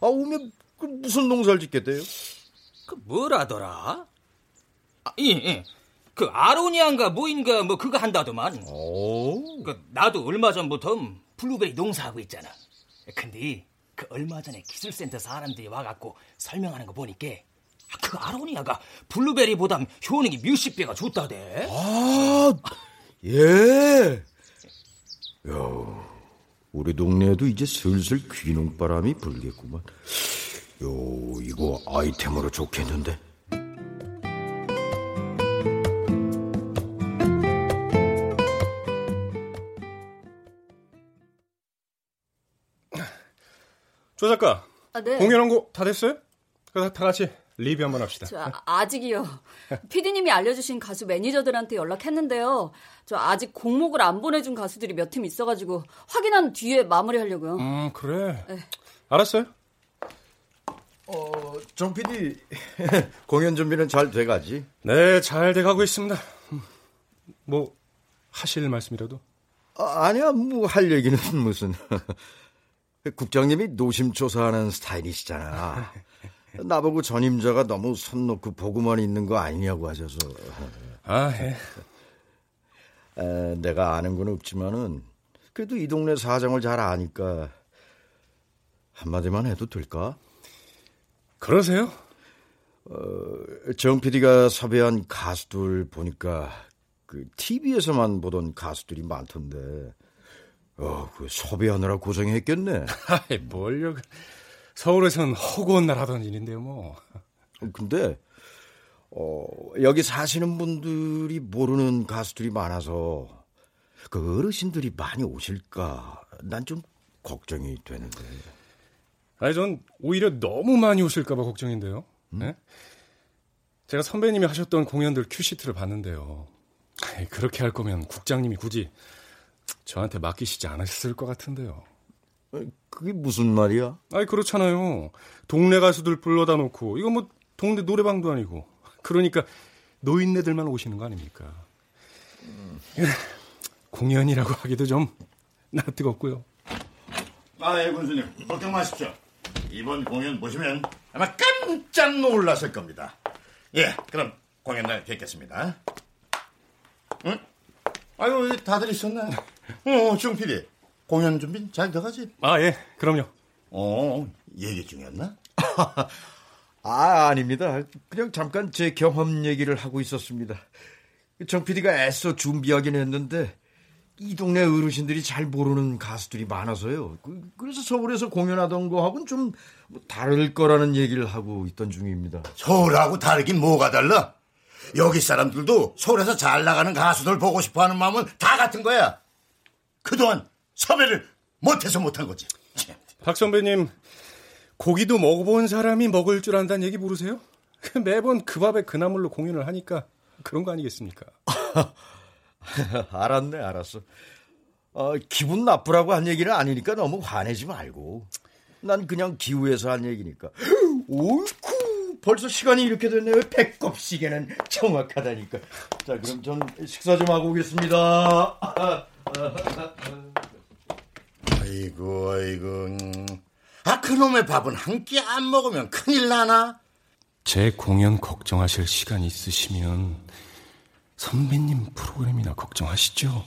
아, 0.01 0.07
오면 0.07 0.51
그 0.77 0.85
무슨 0.85 1.27
농사를 1.27 1.59
짓겠대요? 1.59 2.01
그 2.85 2.95
뭐라더라? 3.05 4.05
아, 5.03 5.13
예, 5.19 5.29
예. 5.29 5.63
그 6.13 6.25
아로니아인가 6.25 7.11
뭐인가 7.11 7.63
뭐 7.63 7.77
그거 7.77 7.97
한다더만. 7.97 8.63
오. 8.67 9.63
그 9.63 9.81
나도 9.91 10.25
얼마 10.25 10.51
전부터 10.51 10.97
블루베리 11.37 11.73
농사하고 11.73 12.19
있잖아. 12.21 12.49
근데 13.15 13.65
그 13.95 14.05
얼마 14.09 14.41
전에 14.41 14.61
기술센터 14.67 15.17
사람들이 15.17 15.67
와갖고 15.67 16.15
설명하는 16.37 16.85
거 16.85 16.93
보니까 16.93 17.27
아, 17.27 17.97
그 18.01 18.17
아로니아가 18.17 18.79
블루베리보단 19.07 19.87
효능이 20.09 20.39
몇십 20.43 20.75
배가 20.75 20.93
좋다대. 20.93 21.67
아, 21.69 22.53
예. 23.25 24.23
야, 25.49 26.05
우리 26.71 26.93
동네에도 26.95 27.47
이제 27.47 27.65
슬슬 27.65 28.21
귀농바람이 28.29 29.15
불겠구만. 29.15 29.81
요, 30.83 31.41
이거 31.41 31.81
아이템으로 31.87 32.49
좋겠는데. 32.49 33.17
조 44.15 44.27
작가, 44.27 44.65
아, 44.93 45.01
네. 45.01 45.17
공연한 45.17 45.47
거 45.47 45.67
다 45.71 45.85
됐어요? 45.85 46.17
그래서 46.73 46.91
다 46.91 47.05
같이 47.05 47.29
리뷰 47.59 47.83
한번 47.83 48.01
합시다. 48.01 48.25
저 48.25 48.39
아- 48.39 48.79
아직이요. 48.79 49.25
피디님이 49.89 50.31
알려주신 50.31 50.79
가수 50.79 51.05
매니저들한테 51.05 51.75
연락했는데요. 51.75 52.71
저 53.05 53.17
아직 53.17 53.53
공목을 53.53 54.01
안 54.01 54.21
보내준 54.21 54.55
가수들이 54.55 54.93
몇 54.93 55.09
팀 55.11 55.25
있어가지고 55.25 55.83
확인한 56.07 56.53
뒤에 56.53 56.83
마무리하려고요. 56.83 57.57
음, 57.57 57.91
그래. 57.93 58.45
네. 58.47 58.59
알았어요. 59.09 59.45
어, 61.07 61.53
정 61.75 61.93
PD, 61.93 62.37
공연 63.27 63.55
준비는 63.55 63.87
잘 63.87 64.11
돼가지? 64.11 64.63
네, 64.83 65.19
잘 65.21 65.53
돼가고 65.53 65.83
있습니다. 65.83 66.15
음, 66.53 66.61
뭐 67.45 67.75
하실 68.31 68.69
말씀이라도? 68.69 69.19
아, 69.75 70.05
아니야, 70.05 70.31
뭐 70.31 70.67
할 70.67 70.91
얘기는 70.91 71.17
무슨. 71.43 71.73
국장님이 73.15 73.69
노심초사하는 73.69 74.69
스타일이시잖아. 74.71 75.91
나보고 76.53 77.01
전임자가 77.01 77.67
너무 77.67 77.95
손 77.95 78.27
놓고 78.27 78.51
보고만 78.51 78.99
있는 78.99 79.25
거 79.25 79.37
아니냐고 79.37 79.89
하셔서. 79.89 80.17
아, 81.03 81.31
예. 81.39 81.55
에, 83.17 83.55
내가 83.55 83.95
아는 83.95 84.15
건 84.15 84.29
없지만은 84.29 85.03
그래도 85.53 85.75
이 85.75 85.87
동네 85.87 86.15
사정을 86.15 86.61
잘 86.61 86.79
아니까 86.79 87.49
한마디만 88.93 89.45
해도 89.45 89.65
될까? 89.65 90.17
그러세요? 91.37 91.91
어, 92.85 93.73
정 93.77 93.99
PD가 93.99 94.49
섭외한 94.49 95.05
가수들 95.07 95.89
보니까 95.89 96.51
그 97.05 97.27
TV에서만 97.37 98.21
보던 98.21 98.53
가수들이 98.53 99.03
많던데. 99.03 99.93
어, 100.77 101.09
그 101.17 101.27
섭외하느라 101.29 101.97
고생했겠네. 101.97 102.85
아이, 103.29 103.37
뭘요. 103.37 103.95
서울에선 104.79 105.33
허구한 105.33 105.87
날 105.87 105.97
하던 105.99 106.23
일인데요, 106.23 106.61
뭐. 106.61 106.95
근데 107.73 108.17
어, 109.11 109.45
여기 109.81 110.01
사시는 110.01 110.57
분들이 110.57 111.41
모르는 111.41 112.07
가수들이 112.07 112.49
많아서 112.49 113.43
그 114.09 114.39
어르신들이 114.39 114.93
많이 114.95 115.23
오실까 115.23 116.21
난 116.43 116.63
좀 116.65 116.81
걱정이 117.23 117.75
되는데. 117.83 118.23
아니, 119.39 119.53
전 119.53 119.83
오히려 119.99 120.39
너무 120.39 120.77
많이 120.77 121.01
오실까봐 121.01 121.43
걱정인데요. 121.43 122.05
네? 122.29 122.55
제가 123.87 124.01
선배님이 124.01 124.45
하셨던 124.45 124.85
공연들 124.85 125.25
큐시트를 125.29 125.73
봤는데요. 125.73 126.47
그렇게 127.29 127.63
할 127.63 127.73
거면 127.73 128.05
국장님이 128.05 128.55
굳이 128.55 128.89
저한테 129.83 130.19
맡기시지 130.19 130.67
않았을 130.67 131.15
것 131.15 131.25
같은데요. 131.25 131.83
그게 132.89 133.13
무슨 133.13 133.53
말이야? 133.53 133.97
아니, 134.13 134.25
그렇잖아요. 134.25 135.11
동네 135.47 135.79
가수들 135.79 136.19
불러다 136.19 136.55
놓고, 136.55 136.97
이거 136.97 137.09
뭐, 137.09 137.29
동네 137.57 137.81
노래방도 137.81 138.31
아니고. 138.31 138.67
그러니까, 139.03 139.45
노인네들만 140.01 140.67
오시는 140.67 140.97
거 140.97 141.05
아닙니까? 141.05 141.53
예, 142.97 143.03
공연이라고 143.91 144.49
하기도 144.53 144.85
좀, 144.85 145.07
나 145.69 145.83
뜨겁고요. 145.83 146.43
아, 147.59 147.83
예, 147.83 147.91
군수님. 147.91 148.47
걱정 148.47 148.71
마십시오. 148.71 149.13
이번 149.71 150.03
공연 150.03 150.39
보시면 150.39 150.81
아마 151.13 151.31
깜짝 151.35 152.17
놀라실 152.19 152.71
겁니다. 152.71 153.15
예, 153.75 153.95
그럼 154.11 154.33
공연 154.63 154.83
날 154.83 155.03
뵙겠습니다. 155.03 155.75
응? 157.25 157.37
아유, 158.17 158.57
다들 158.63 158.89
있었네. 158.89 159.21
어, 159.85 160.17
중 160.17 160.35
PD. 160.35 160.65
공연 161.09 161.39
준비 161.39 161.71
잘 161.71 161.89
돼가지? 161.89 162.29
아, 162.39 162.61
예, 162.61 162.77
그럼요. 162.99 163.23
어, 163.71 164.31
얘기 164.59 164.85
중이었나? 164.85 165.35
아, 166.83 167.27
아닙니다. 167.29 167.81
그냥 168.09 168.31
잠깐 168.31 168.71
제 168.71 168.93
경험 168.93 169.43
얘기를 169.43 169.75
하고 169.75 170.01
있었습니다. 170.01 170.55
정 171.47 171.63
PD가 171.63 172.05
애써 172.05 172.35
준비하긴 172.35 172.95
했는데 172.95 173.55
이 174.19 174.35
동네 174.35 174.61
어르신들이 174.63 175.23
잘 175.23 175.47
모르는 175.47 175.97
가수들이 175.97 176.45
많아서요. 176.45 177.17
그- 177.23 177.41
그래서 177.57 177.81
서울에서 177.81 178.29
공연하던 178.29 178.89
거하고는 178.89 179.25
좀뭐 179.25 180.01
다를 180.07 180.53
거라는 180.53 180.95
얘기를 180.95 181.25
하고 181.25 181.65
있던 181.65 181.89
중입니다. 181.89 182.43
서울하고 182.55 183.17
다르긴 183.17 183.59
뭐가 183.59 183.89
달라? 183.89 184.35
여기 184.95 185.19
사람들도 185.21 185.95
서울에서 185.97 186.35
잘 186.35 186.65
나가는 186.65 186.93
가수들 186.93 187.39
보고 187.39 187.61
싶어 187.61 187.81
하는 187.81 187.97
마음은 187.97 188.25
다 188.37 188.57
같은 188.57 188.83
거야. 188.83 189.19
그동안 190.03 190.47
섭외를 190.79 191.27
못해서 191.59 191.99
못한 191.99 192.25
거지. 192.25 192.47
박 193.23 193.35
선배님, 193.35 193.89
고기도 194.77 195.19
먹어본 195.19 195.67
사람이 195.67 196.07
먹을 196.07 196.41
줄 196.41 196.55
안다는 196.55 196.87
얘기 196.87 196.97
모르세요? 196.97 197.39
매번 198.03 198.45
그 198.45 198.59
밥에 198.59 198.83
그 198.83 198.95
나물로 198.97 199.29
공연을 199.29 199.67
하니까 199.67 200.07
그런 200.43 200.63
거 200.63 200.71
아니겠습니까? 200.71 201.25
알았네, 203.11 203.59
알았어. 203.59 204.01
어, 204.93 205.13
기분 205.27 205.65
나쁘라고 205.65 206.13
한 206.13 206.27
얘기는 206.27 206.51
아니니까 206.51 206.95
너무 206.95 207.19
화내지 207.21 207.65
말고. 207.65 208.25
난 208.81 209.05
그냥 209.05 209.35
기우에서 209.37 209.91
한 209.91 210.05
얘기니까. 210.05 210.49
오이쿠, 211.09 212.19
벌써 212.21 212.47
시간이 212.47 212.83
이렇게 212.83 213.09
됐네요. 213.09 213.41
배꼽 213.49 213.99
시계는 213.99 214.47
정확하다니까. 214.69 215.59
자, 216.05 216.19
그럼 216.21 216.41
전 216.41 216.61
식사 216.85 217.17
좀 217.17 217.27
하고 217.29 217.49
오겠습니다. 217.49 218.59
아이고, 221.69 222.31
아이고. 222.31 222.65
음. 222.87 223.25
아, 223.83 224.01
그놈의 224.01 224.45
밥은 224.47 224.75
한 224.75 225.05
끼 225.05 225.19
안 225.19 225.49
먹으면 225.51 225.89
큰일 225.91 226.27
나나? 226.27 226.79
제 227.43 227.71
공연 227.71 228.19
걱정하실 228.19 228.87
시간 228.87 229.21
있으시면 229.23 230.17
선배님 231.17 231.93
프로그램이나 231.93 232.53
걱정하시죠. 232.55 233.43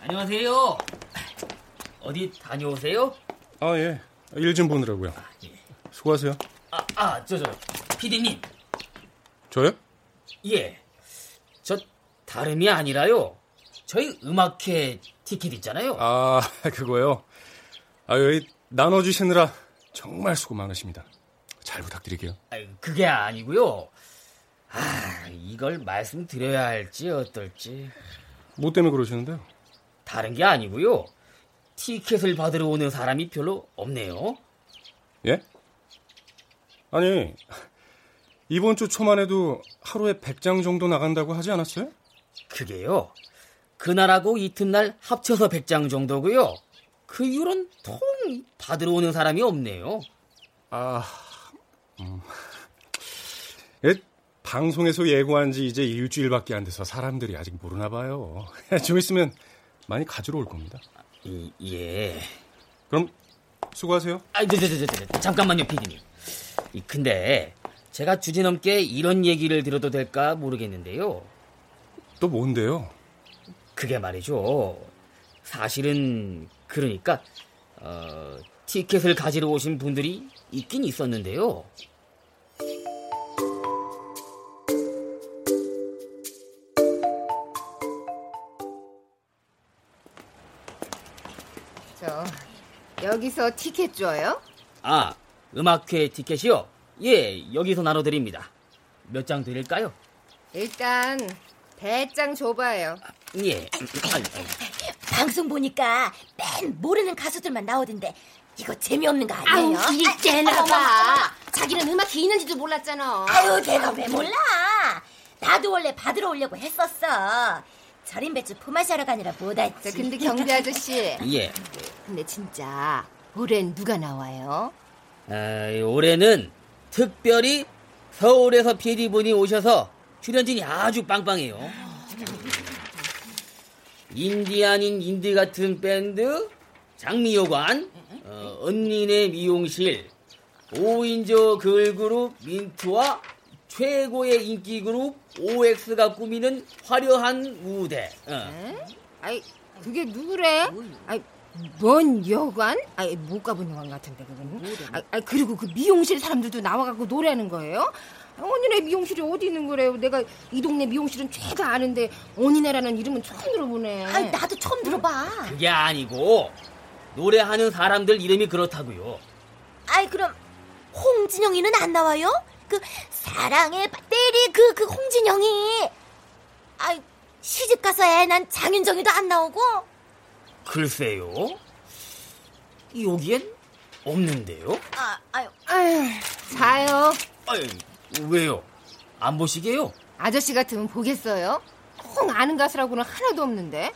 안녕하세요. 0.00 0.78
어디 2.00 2.30
다녀오세요? 2.40 3.14
아, 3.60 3.76
예. 3.78 4.00
일 4.36 4.54
좀 4.54 4.68
보느라고요. 4.68 5.12
수고하세요. 5.90 6.36
아, 6.96 7.04
아, 7.04 7.24
저, 7.24 7.38
저, 7.38 7.44
피디님. 7.98 8.40
저요? 9.50 9.72
예. 10.46 10.78
저, 11.62 11.76
다름이 12.24 12.68
아니라요. 12.68 13.36
저희 13.86 14.18
음악회 14.24 15.00
티켓 15.24 15.52
있잖아요. 15.54 15.96
아, 15.98 16.40
그거요. 16.72 17.24
아, 18.06 18.18
여기 18.18 18.48
나눠주시느라 18.68 19.52
정말 19.92 20.36
수고 20.36 20.54
많으십니다. 20.54 21.04
잘 21.62 21.82
부탁드릴게요. 21.82 22.36
아유, 22.50 22.68
그게 22.80 23.06
아니고요. 23.06 23.88
아, 24.70 25.28
이걸 25.30 25.78
말씀드려야 25.78 26.66
할지 26.66 27.08
어떨지. 27.10 27.90
뭐 28.56 28.72
때문에 28.72 28.90
그러시는데요? 28.92 29.40
다른 30.04 30.34
게 30.34 30.44
아니고요. 30.44 31.06
티켓을 31.76 32.36
받으러 32.36 32.66
오는 32.66 32.90
사람이 32.90 33.30
별로 33.30 33.68
없네요. 33.76 34.36
예? 35.26 35.40
아니, 36.94 37.34
이번 38.48 38.76
주 38.76 38.86
초만 38.86 39.18
해도 39.18 39.60
하루에 39.80 40.12
100장 40.20 40.62
정도 40.62 40.86
나간다고 40.86 41.32
하지 41.32 41.50
않았어요? 41.50 41.90
그게요. 42.46 43.10
그날하고 43.78 44.38
이튿날 44.38 44.96
합쳐서 45.00 45.48
100장 45.48 45.90
정도고요. 45.90 46.54
그 47.06 47.24
이후로는 47.24 47.68
통 47.82 47.98
받으러 48.58 48.92
오는 48.92 49.10
사람이 49.10 49.42
없네요. 49.42 50.02
아, 50.70 51.02
음. 51.98 52.20
예, 53.84 53.94
방송에서 54.44 55.08
예고한 55.08 55.50
지 55.50 55.66
이제 55.66 55.82
일주일밖에 55.82 56.54
안 56.54 56.62
돼서 56.62 56.84
사람들이 56.84 57.36
아직 57.36 57.56
모르나 57.60 57.88
봐요. 57.88 58.46
좀 58.86 58.98
있으면 58.98 59.34
많이 59.88 60.04
가지러 60.04 60.38
올 60.38 60.44
겁니다. 60.44 60.78
이, 61.24 61.50
예. 61.60 62.20
그럼 62.88 63.08
수고하세요. 63.74 64.22
아, 64.32 64.46
저, 64.46 64.56
저, 64.56 64.68
저, 64.68 64.86
저, 64.86 65.06
저, 65.06 65.20
잠깐만요, 65.20 65.64
피디님. 65.64 65.98
이, 66.72 66.80
근데 66.86 67.54
제가 67.92 68.20
주제넘게 68.20 68.80
이런 68.80 69.24
얘기를 69.24 69.62
들어도 69.62 69.90
될까 69.90 70.34
모르겠는데요. 70.34 71.22
또 72.20 72.28
뭔데요? 72.28 72.90
그게 73.74 73.98
말이죠. 73.98 74.78
사실은 75.42 76.48
그러니까 76.66 77.22
어, 77.76 78.38
티켓을 78.66 79.14
가지러 79.14 79.48
오신 79.48 79.78
분들이 79.78 80.26
있긴 80.50 80.84
있었는데요. 80.84 81.64
저 92.00 92.24
여기서 93.02 93.50
티켓 93.54 93.94
줘요? 93.94 94.40
아, 94.82 95.14
음악회 95.56 96.08
티켓이요? 96.08 96.66
예, 97.02 97.52
여기서 97.54 97.82
나눠드립니다. 97.82 98.50
몇 99.08 99.26
장 99.26 99.44
드릴까요? 99.44 99.92
일단 100.52 101.18
대장 101.78 102.34
줘봐요. 102.34 102.96
예. 103.44 103.68
아유, 104.12 104.22
아유. 104.36 104.44
방송 105.10 105.48
보니까 105.48 106.12
맨 106.36 106.80
모르는 106.80 107.14
가수들만 107.14 107.64
나오던데 107.66 108.14
이거 108.56 108.74
재미없는 108.74 109.26
거 109.26 109.34
아니에요? 109.34 109.78
아우, 109.78 109.92
일째나 109.92 110.64
봐. 110.64 111.32
자기는 111.52 111.86
음악회 111.88 112.20
있는지도 112.20 112.56
몰랐잖아. 112.56 113.26
아유 113.28 113.60
내가 113.62 113.90
왜 113.90 114.08
몰라 114.08 114.30
나도 115.40 115.70
원래 115.72 115.94
받으러 115.94 116.30
오려고 116.30 116.56
했었어 116.56 117.62
절임 118.04 118.34
배추 118.34 118.54
품앗이하러 118.58 119.04
가느라 119.04 119.32
못 119.38 119.56
왔지 119.58 119.92
근데 119.92 120.16
경비 120.16 120.50
아저씨. 120.52 121.16
예. 121.32 121.52
근데 122.06 122.24
진짜 122.24 123.06
올해는 123.36 123.74
누가 123.74 123.96
나와요? 123.96 124.72
아, 125.28 125.70
올해는 125.84 126.50
특별히 126.90 127.64
서울에서 128.12 128.74
PD분이 128.74 129.32
오셔서 129.32 129.90
출연진이 130.20 130.62
아주 130.62 131.04
빵빵해요. 131.04 131.58
인디 134.14 134.64
아닌 134.64 135.02
인디 135.02 135.34
같은 135.34 135.80
밴드, 135.80 136.48
장미여관, 136.96 137.90
어, 138.24 138.58
언니네 138.60 139.28
미용실, 139.28 140.08
5인조 140.72 141.60
걸그룹 141.60 142.34
민트와 142.44 143.20
최고의 143.68 144.46
인기 144.46 144.80
그룹 144.82 145.16
OX가 145.40 146.14
꾸미는 146.14 146.64
화려한 146.84 147.62
무대. 147.64 148.08
어. 148.26 148.86
아이 149.20 149.42
그게 149.82 150.04
누구래? 150.04 150.68
아이 151.06 151.20
뭔 151.78 152.28
여관? 152.28 152.76
아이 152.96 153.14
못 153.16 153.42
가본 153.42 153.70
여관 153.70 153.88
같은데 153.90 154.24
그거는. 154.24 154.76
아, 154.92 155.02
아 155.12 155.20
그리고 155.20 155.56
그 155.56 155.66
미용실 155.74 156.18
사람들도 156.18 156.60
나와갖고 156.60 157.06
노래하는 157.06 157.48
거예요? 157.48 157.80
아, 158.38 158.42
언니네 158.42 158.80
미용실이 158.80 159.22
어디 159.22 159.46
있는 159.46 159.68
거래요? 159.68 159.96
내가 159.96 160.22
이 160.50 160.60
동네 160.60 160.84
미용실은 160.86 161.30
죄다 161.30 161.68
아는데 161.68 162.10
언니네라는 162.36 162.98
이름은 162.98 163.22
처음 163.22 163.40
들어보네. 163.52 164.04
아이 164.06 164.30
나도 164.30 164.56
처음 164.56 164.82
들어봐 164.82 165.26
그게 165.50 165.68
아니고 165.68 166.50
노래하는 167.14 167.70
사람들 167.70 168.20
이름이 168.20 168.48
그렇다고요. 168.48 169.18
아이 169.86 170.08
그럼 170.08 170.34
홍진영이는 170.94 171.72
안 171.76 171.92
나와요? 171.92 172.32
그 172.68 172.80
사랑의 173.10 173.88
배터리 173.90 174.52
그, 174.52 174.74
그 174.74 174.84
홍진영이 174.84 175.88
아이 176.78 177.00
시집 177.42 177.80
가서 177.82 178.04
애 178.04 178.26
난 178.26 178.48
장윤정이도 178.48 179.10
안 179.10 179.28
나오고 179.28 179.60
글쎄요. 180.64 181.48
여기엔 183.00 183.52
없는데요? 184.04 184.78
아, 184.96 185.18
아유 185.32 185.48
아휴 185.66 186.08
자요. 186.56 187.12
아유, 187.46 187.62
왜요? 188.28 188.62
안 189.18 189.36
보시게요? 189.38 189.92
아저씨 190.18 190.54
같으면 190.54 190.88
보겠어요? 190.88 191.60
형 192.14 192.30
아는 192.30 192.56
가수라고는 192.56 193.02
하나도 193.04 193.42
없는데. 193.42 193.92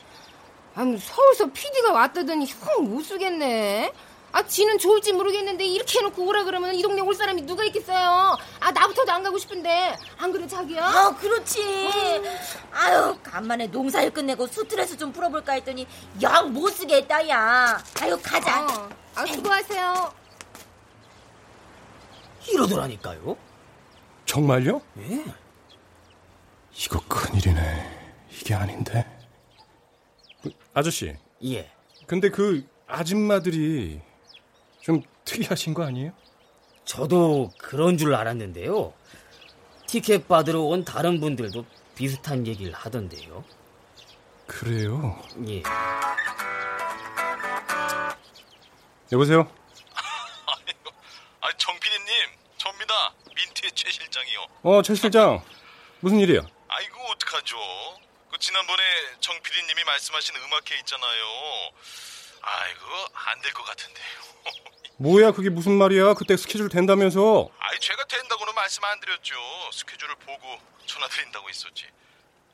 아니 0.75 0.99
서울서 0.99 1.51
PD가 1.53 1.93
왔다더니 1.93 2.47
형못 2.47 3.05
쓰겠네. 3.05 3.93
아 4.31 4.43
지는 4.47 4.79
좋을지 4.79 5.13
모르겠는데 5.13 5.65
이렇게 5.67 5.99
해놓고 5.99 6.23
오라 6.27 6.45
그러면 6.45 6.75
이 6.75 6.83
동네 6.83 7.01
올 7.01 7.15
사람이 7.15 7.43
누가 7.43 7.65
있겠어요? 7.65 8.37
아 8.61 8.71
나부터도 8.71 9.11
안 9.11 9.23
가고 9.23 9.39
싶은데 9.39 9.97
안 10.19 10.31
그래 10.33 10.47
자기야? 10.47 10.85
아 10.85 11.17
그렇지 11.17 12.21
아유 12.73 13.17
간만에 13.23 13.67
농사일 13.69 14.11
끝내고 14.13 14.47
스트레스 14.47 14.97
좀 14.97 15.13
풀어볼까 15.13 15.55
했더니 15.55 15.87
영 16.21 16.53
못 16.53 16.69
쓰겠다 16.71 17.27
야 17.29 17.83
아유 18.01 18.19
가자 18.23 18.65
어. 18.67 18.89
아 19.15 19.27
수고하세요. 19.27 20.13
이러더라니까요. 22.51 23.37
정말요? 24.25 24.81
예. 24.99 25.25
이거 26.85 27.01
큰일이네. 27.09 28.27
이게 28.31 28.55
아닌데. 28.55 29.05
그, 30.43 30.51
아저씨. 30.73 31.15
예. 31.45 31.71
근데 32.07 32.31
그 32.31 32.67
아줌마들이 32.87 34.01
좀 34.89 35.03
특이하신 35.27 35.75
거 35.75 35.85
아니에요? 35.85 36.13
저도 36.87 37.53
그런 37.59 37.99
줄 37.99 38.15
알았는데요. 38.15 38.95
티켓 39.87 40.27
받으러 40.27 40.63
온 40.63 40.83
다른 40.83 41.21
분들도 41.21 41.67
비슷한 41.95 42.47
얘기를 42.47 42.73
하던데요. 42.73 43.45
그래요. 44.47 45.23
예. 45.47 45.63
여보세요? 49.13 49.47
아, 51.43 51.49
정 51.59 51.79
PD님, 51.79 52.09
접니다. 52.57 53.13
민트의 53.37 53.73
최 53.75 53.91
실장이요. 53.91 54.47
어, 54.63 54.81
최 54.81 54.95
실장. 54.95 55.45
무슨 56.01 56.19
일이야? 56.19 56.41
아이고, 56.69 56.99
어떡하죠? 57.13 57.57
그 58.31 58.39
지난번에 58.39 58.83
정 59.21 59.39
PD님이 59.43 59.85
말씀하신 59.85 60.35
음악회 60.37 60.79
있잖아요. 60.79 61.25
아이고, 62.41 62.81
안 63.13 63.43
될 63.43 63.53
것 63.53 63.65
같은데요. 63.65 64.07
뭐야, 65.01 65.31
그게 65.31 65.49
무슨 65.49 65.73
말이야? 65.79 66.15
그때 66.15 66.37
스케줄 66.37 66.69
된다면서. 66.69 67.49
아이, 67.61 67.79
제가 67.79 68.05
된다고는 68.05 68.55
말씀 68.55 68.83
안 68.85 68.99
드렸죠. 69.01 69.35
스케줄을 69.73 70.15
보고 70.17 70.59
전화 70.87 71.07
드린다고 71.09 71.49
했었지. 71.49 71.87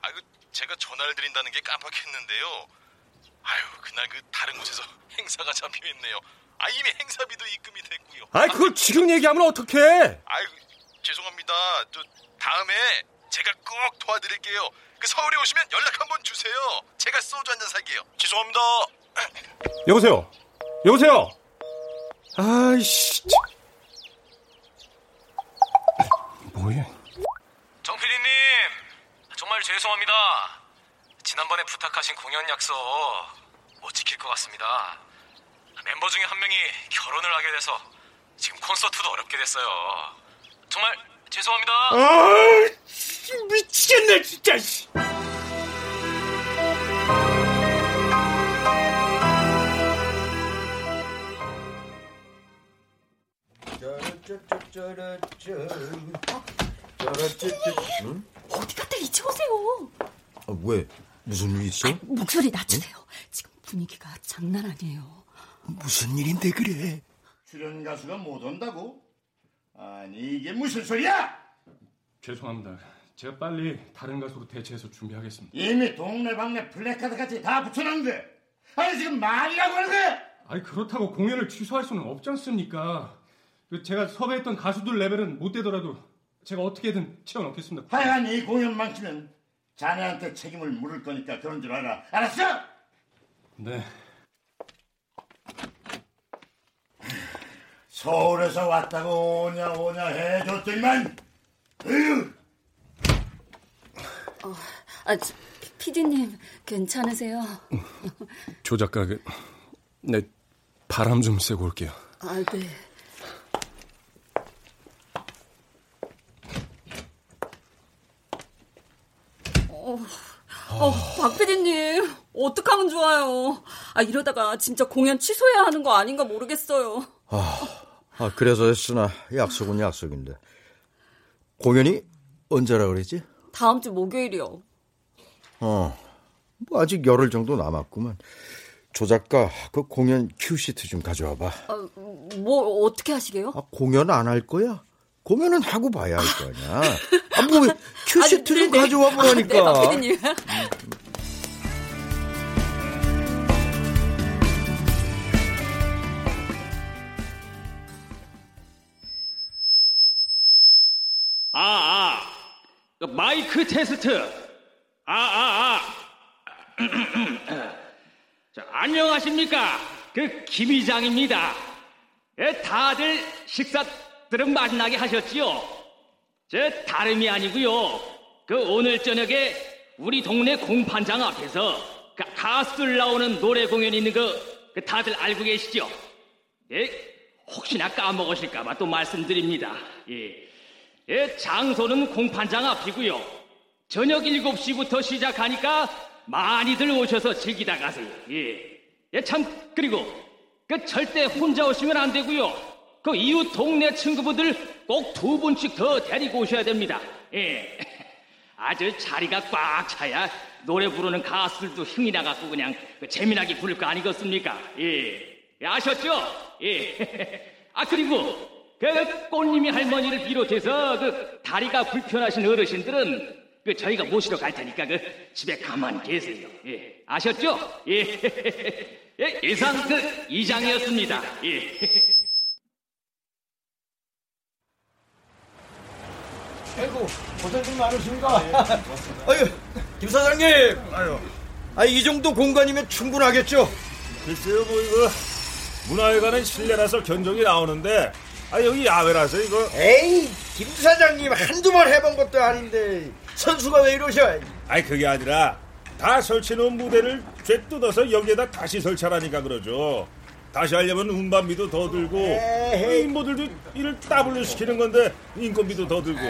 아이고, 0.02 0.20
제가 0.52 0.74
전화를 0.78 1.14
드린다는 1.14 1.50
게 1.52 1.60
깜빡했는데요. 1.60 2.66
아유, 3.44 3.62
그날 3.80 4.08
그 4.08 4.20
다른 4.30 4.58
곳에서 4.58 4.82
행사가 5.18 5.52
잡혀 5.52 5.88
있네요. 5.88 6.18
아, 6.58 6.68
이미 6.68 6.90
행사비도 7.00 7.46
입금이 7.46 7.80
됐고요. 7.82 8.24
아이, 8.32 8.48
그걸 8.48 8.74
지금 8.74 9.08
얘기하면 9.10 9.48
어떡해? 9.48 10.20
아이고, 10.24 10.52
죄송합니다. 11.02 11.52
또 11.92 12.02
다음에 12.38 12.74
제가 13.30 13.52
꼭 13.66 13.98
도와드릴게요. 14.00 14.68
그 14.98 15.06
서울에 15.06 15.36
오시면 15.38 15.64
연락 15.72 15.98
한번 16.00 16.22
주세요. 16.22 16.54
제가 16.98 17.20
소주 17.22 17.50
한 17.50 17.58
잔 17.58 17.68
살게요. 17.70 18.02
죄송합니다. 18.18 18.60
여보세요? 19.88 20.30
여보세요? 20.84 21.30
아이씨. 22.36 23.22
뭐야? 26.54 26.84
정 27.82 27.96
PD님 27.96 28.24
정말 29.36 29.62
죄송합니다. 29.62 30.12
지난번에 31.22 31.62
부탁하신 31.64 32.16
공연 32.16 32.48
약속 32.48 32.74
못 33.80 33.92
지킬 33.92 34.18
것 34.18 34.28
같습니다. 34.30 34.98
멤버 35.84 36.08
중에 36.08 36.24
한 36.24 36.38
명이 36.38 36.54
결혼을 36.90 37.34
하게 37.34 37.52
돼서 37.52 37.78
지금 38.36 38.58
콘서트도 38.60 39.10
어렵게 39.10 39.36
됐어요. 39.36 40.16
정말 40.68 40.96
죄송합니다. 41.30 41.72
아, 41.92 42.34
미치겠네, 43.50 44.22
진짜. 44.22 45.13
응? 58.04 58.24
어디 58.50 58.74
갔다 58.76 58.96
이제 58.96 59.22
오세요. 59.22 59.90
아, 60.46 60.56
왜? 60.62 60.86
무슨 61.24 61.50
일 61.60 61.66
있어? 61.66 61.88
목소리 62.02 62.50
낮추세요. 62.50 62.96
지금 63.30 63.50
분위기가 63.62 64.08
장난 64.22 64.64
아니에요. 64.64 65.24
무슨 65.64 66.16
일인데 66.16 66.50
그래? 66.50 67.02
출연 67.44 67.82
가수가 67.84 68.16
못 68.18 68.42
온다고? 68.42 69.02
아니 69.76 70.18
이게 70.36 70.52
무슨 70.52 70.84
소리야? 70.84 71.36
죄송합니다. 72.20 72.78
제가 73.16 73.38
빨리 73.38 73.78
다른 73.92 74.20
가수로 74.20 74.46
대체해서 74.48 74.90
준비하겠습니다. 74.90 75.56
이미 75.56 75.94
동네방네 75.94 76.70
플래카드 76.70 77.16
같이 77.16 77.42
다 77.42 77.62
붙여놨는데 77.64 78.24
아니 78.76 78.98
지금 78.98 79.20
말이라고 79.20 79.74
하는 79.74 79.88
거야? 79.88 80.18
아니 80.46 80.62
그렇다고 80.62 81.12
공연을 81.12 81.48
취소할 81.48 81.84
수는 81.84 82.02
없지 82.02 82.30
않습니까? 82.30 83.16
그 83.70 83.82
제가 83.82 84.08
섭외했던 84.08 84.56
가수들 84.56 84.98
레벨은 84.98 85.38
못 85.38 85.52
되더라도 85.52 85.96
제가 86.44 86.62
어떻게든 86.62 87.22
채워넣겠습니다. 87.24 87.96
하여간 87.96 88.26
이 88.32 88.42
공연 88.44 88.76
망치면 88.76 89.32
자네한테 89.76 90.34
책임을 90.34 90.70
물을 90.72 91.02
거니까 91.02 91.40
그런 91.40 91.60
줄 91.60 91.72
알아. 91.72 92.04
알았어? 92.10 92.60
네. 93.56 93.82
서울에서 97.88 98.68
왔다고 98.68 99.44
오냐 99.44 99.72
오냐 99.72 100.06
해줬더니만 100.06 101.16
어, 104.44 104.54
아, 105.06 105.16
저, 105.16 105.34
피디님 105.78 106.36
괜찮으세요? 106.66 107.40
조 108.62 108.76
작가, 108.76 109.06
그, 109.06 109.22
내 110.02 110.20
바람 110.88 111.22
좀 111.22 111.38
쐬고 111.38 111.64
올게요. 111.64 111.90
아, 112.20 112.34
네. 112.52 112.68
어, 119.94 120.86
어, 120.88 120.92
박 121.20 121.36
PD님, 121.38 122.10
어떡하면 122.34 122.88
좋아요. 122.88 123.62
아, 123.94 124.02
이러다가 124.02 124.56
진짜 124.58 124.86
공연 124.88 125.18
취소해야 125.18 125.62
하는 125.64 125.82
거 125.82 125.92
아닌가 125.94 126.24
모르겠어요. 126.24 127.04
아, 127.28 127.60
아 128.18 128.32
그래서 128.34 128.64
했으나 128.66 129.08
약속은 129.34 129.80
약속인데 129.80 130.34
공연이 131.58 132.02
언제라 132.48 132.86
그랬지? 132.86 133.22
다음 133.52 133.80
주 133.80 133.92
목요일이요. 133.92 134.62
어, 135.60 135.98
뭐 136.68 136.80
아직 136.82 137.04
열흘 137.06 137.30
정도 137.30 137.56
남았구만. 137.56 138.18
조 138.92 139.06
작가 139.06 139.50
그 139.72 139.82
공연 139.84 140.30
큐 140.38 140.56
시트 140.56 140.86
좀 140.86 141.02
가져와 141.02 141.34
봐. 141.36 141.50
아, 141.68 141.88
뭐 142.38 142.84
어떻게 142.84 143.12
하시게요? 143.12 143.52
아, 143.54 143.62
공연 143.70 144.10
안 144.10 144.28
할 144.28 144.46
거야? 144.46 144.84
공연은 145.24 145.62
하고 145.62 145.90
봐야 145.90 146.18
할 146.18 146.24
거 146.36 146.44
아니야. 146.44 146.82
아, 147.36 147.42
뭐 147.42 147.74
큐 148.06 148.22
시트 148.28 148.54
좀 148.54 148.70
가져와 148.70 149.10
보라니까. 149.10 149.96
네. 149.96 150.18
아, 161.52 161.60
아. 161.60 162.20
그 162.98 163.04
마이크 163.06 163.66
테스트. 163.66 164.18
아, 165.06 165.14
아, 165.14 165.78
아. 165.78 165.80
자, 168.54 168.64
안녕하십니까. 168.72 169.78
그, 170.14 170.44
김이장입니다. 170.44 171.54
예, 172.38 172.60
다들 172.62 173.20
식사 173.46 173.84
들은 174.34 174.52
맛나게 174.52 174.96
하셨지요? 174.96 175.62
저, 176.48 176.68
다름이 176.86 177.28
아니고요 177.28 178.00
그, 178.46 178.56
오늘 178.68 178.98
저녁에 178.98 179.54
우리 179.96 180.20
동네 180.22 180.56
공판장 180.56 181.22
앞에서 181.22 181.76
그 182.16 182.24
가수들 182.34 182.96
나오는 182.96 183.38
노래 183.38 183.64
공연 183.64 183.94
있는 183.94 184.12
거, 184.12 184.34
그 184.74 184.84
다들 184.84 185.14
알고 185.14 185.44
계시죠? 185.44 185.88
예, 186.72 186.90
혹시나 187.46 187.88
까먹으실까봐 187.88 188.76
또 188.76 188.86
말씀드립니다. 188.86 189.76
예. 190.10 190.48
예, 191.10 191.36
장소는 191.36 192.10
공판장 192.10 192.66
앞이고요. 192.66 193.24
저녁 193.86 194.24
7시부터 194.24 195.00
시작하니까 195.00 195.88
많이들 196.24 196.90
오셔서 196.90 197.34
즐기다 197.34 197.78
가세요. 197.78 198.08
예. 198.32 198.80
예, 199.12 199.20
참, 199.22 199.46
그리고 199.76 200.04
그 200.66 200.84
절대 200.84 201.24
혼자 201.24 201.64
오시면 201.68 201.96
안 201.96 202.12
되고요. 202.12 202.73
그 203.04 203.14
이웃 203.14 203.52
동네 203.52 203.94
친구분들 203.94 204.54
꼭 204.86 205.12
두 205.12 205.38
분씩 205.38 205.76
더 205.76 206.00
데리고 206.00 206.38
오셔야 206.40 206.62
됩니다. 206.62 206.98
예. 207.34 207.76
아주 208.56 208.90
자리가 208.96 209.40
꽉 209.50 209.86
차야 209.88 210.30
노래 210.64 210.88
부르는 210.88 211.22
가수들도 211.22 211.84
힘이 211.84 212.10
나갖고 212.10 212.48
그냥 212.48 212.74
그 212.98 213.06
재미나게 213.06 213.56
부를 213.58 213.76
거 213.76 213.84
아니겠습니까? 213.84 214.58
예. 214.78 215.36
예, 215.60 215.66
아셨죠? 215.66 216.56
예. 216.62 217.68
아, 217.74 217.84
그리고 217.84 218.34
그 218.80 219.28
꽃님이 219.28 219.68
할머니를 219.68 220.24
비롯해서 220.24 220.98
그 220.98 221.40
다리가 221.42 221.84
불편하신 221.84 222.46
어르신들은 222.46 223.44
그 223.64 223.74
저희가 223.74 224.04
모시러 224.04 224.38
갈 224.38 224.52
테니까 224.52 224.86
그 224.86 224.98
집에 225.34 225.58
가만히 225.58 226.02
계세요. 226.02 226.48
예. 226.66 227.02
아셨죠? 227.06 227.82
예. 227.88 228.00
예, 229.20 229.40
이상 229.44 229.76
그 229.88 230.24
이장이었습니다. 230.30 231.22
예. 231.44 231.78
아이고 236.78 237.06
고생 237.42 237.62
좀 237.62 237.78
많으십니다. 237.78 238.28
아유 239.26 239.48
김 240.00 240.08
사장님. 240.08 240.46
아유. 240.92 241.18
아이 241.76 242.02
정도 242.02 242.32
공간이면 242.34 242.88
충분하겠죠. 242.88 243.68
글쎄요 244.26 244.64
뭐 244.64 244.80
이거 244.80 245.08
문화회관은 245.88 246.44
실내라서 246.44 247.02
견적이 247.02 247.42
나오는데 247.42 248.12
아 248.50 248.62
여기 248.62 248.86
야외라서 248.86 249.38
이거 249.40 249.68
에이 249.74 250.28
김 250.56 250.68
사장님 250.68 251.32
한두 251.32 251.72
번 251.72 251.88
해본 251.92 252.16
것도 252.16 252.42
아닌데 252.42 253.10
선수가 253.34 253.82
왜 253.82 253.94
이러셔? 253.94 254.38
아니 254.68 254.84
그게 254.84 255.06
아니라 255.06 255.58
다 255.98 256.20
설치해놓은 256.20 256.76
무대를 256.76 257.22
죄 257.42 257.60
뜯어서 257.68 258.10
여기에다 258.10 258.50
다시 258.50 258.80
설치하라니까 258.80 259.42
그러죠. 259.42 260.08
다시 260.54 260.74
하려면 260.76 261.10
운반비도 261.10 261.68
더 261.68 261.90
들고 261.90 262.16
인모들도 262.76 263.46
일을 263.74 263.98
따블로 264.00 264.44
시키는 264.44 264.78
건데 264.78 265.12
인건비도 265.36 265.88
더 265.88 266.00
들고. 266.00 266.20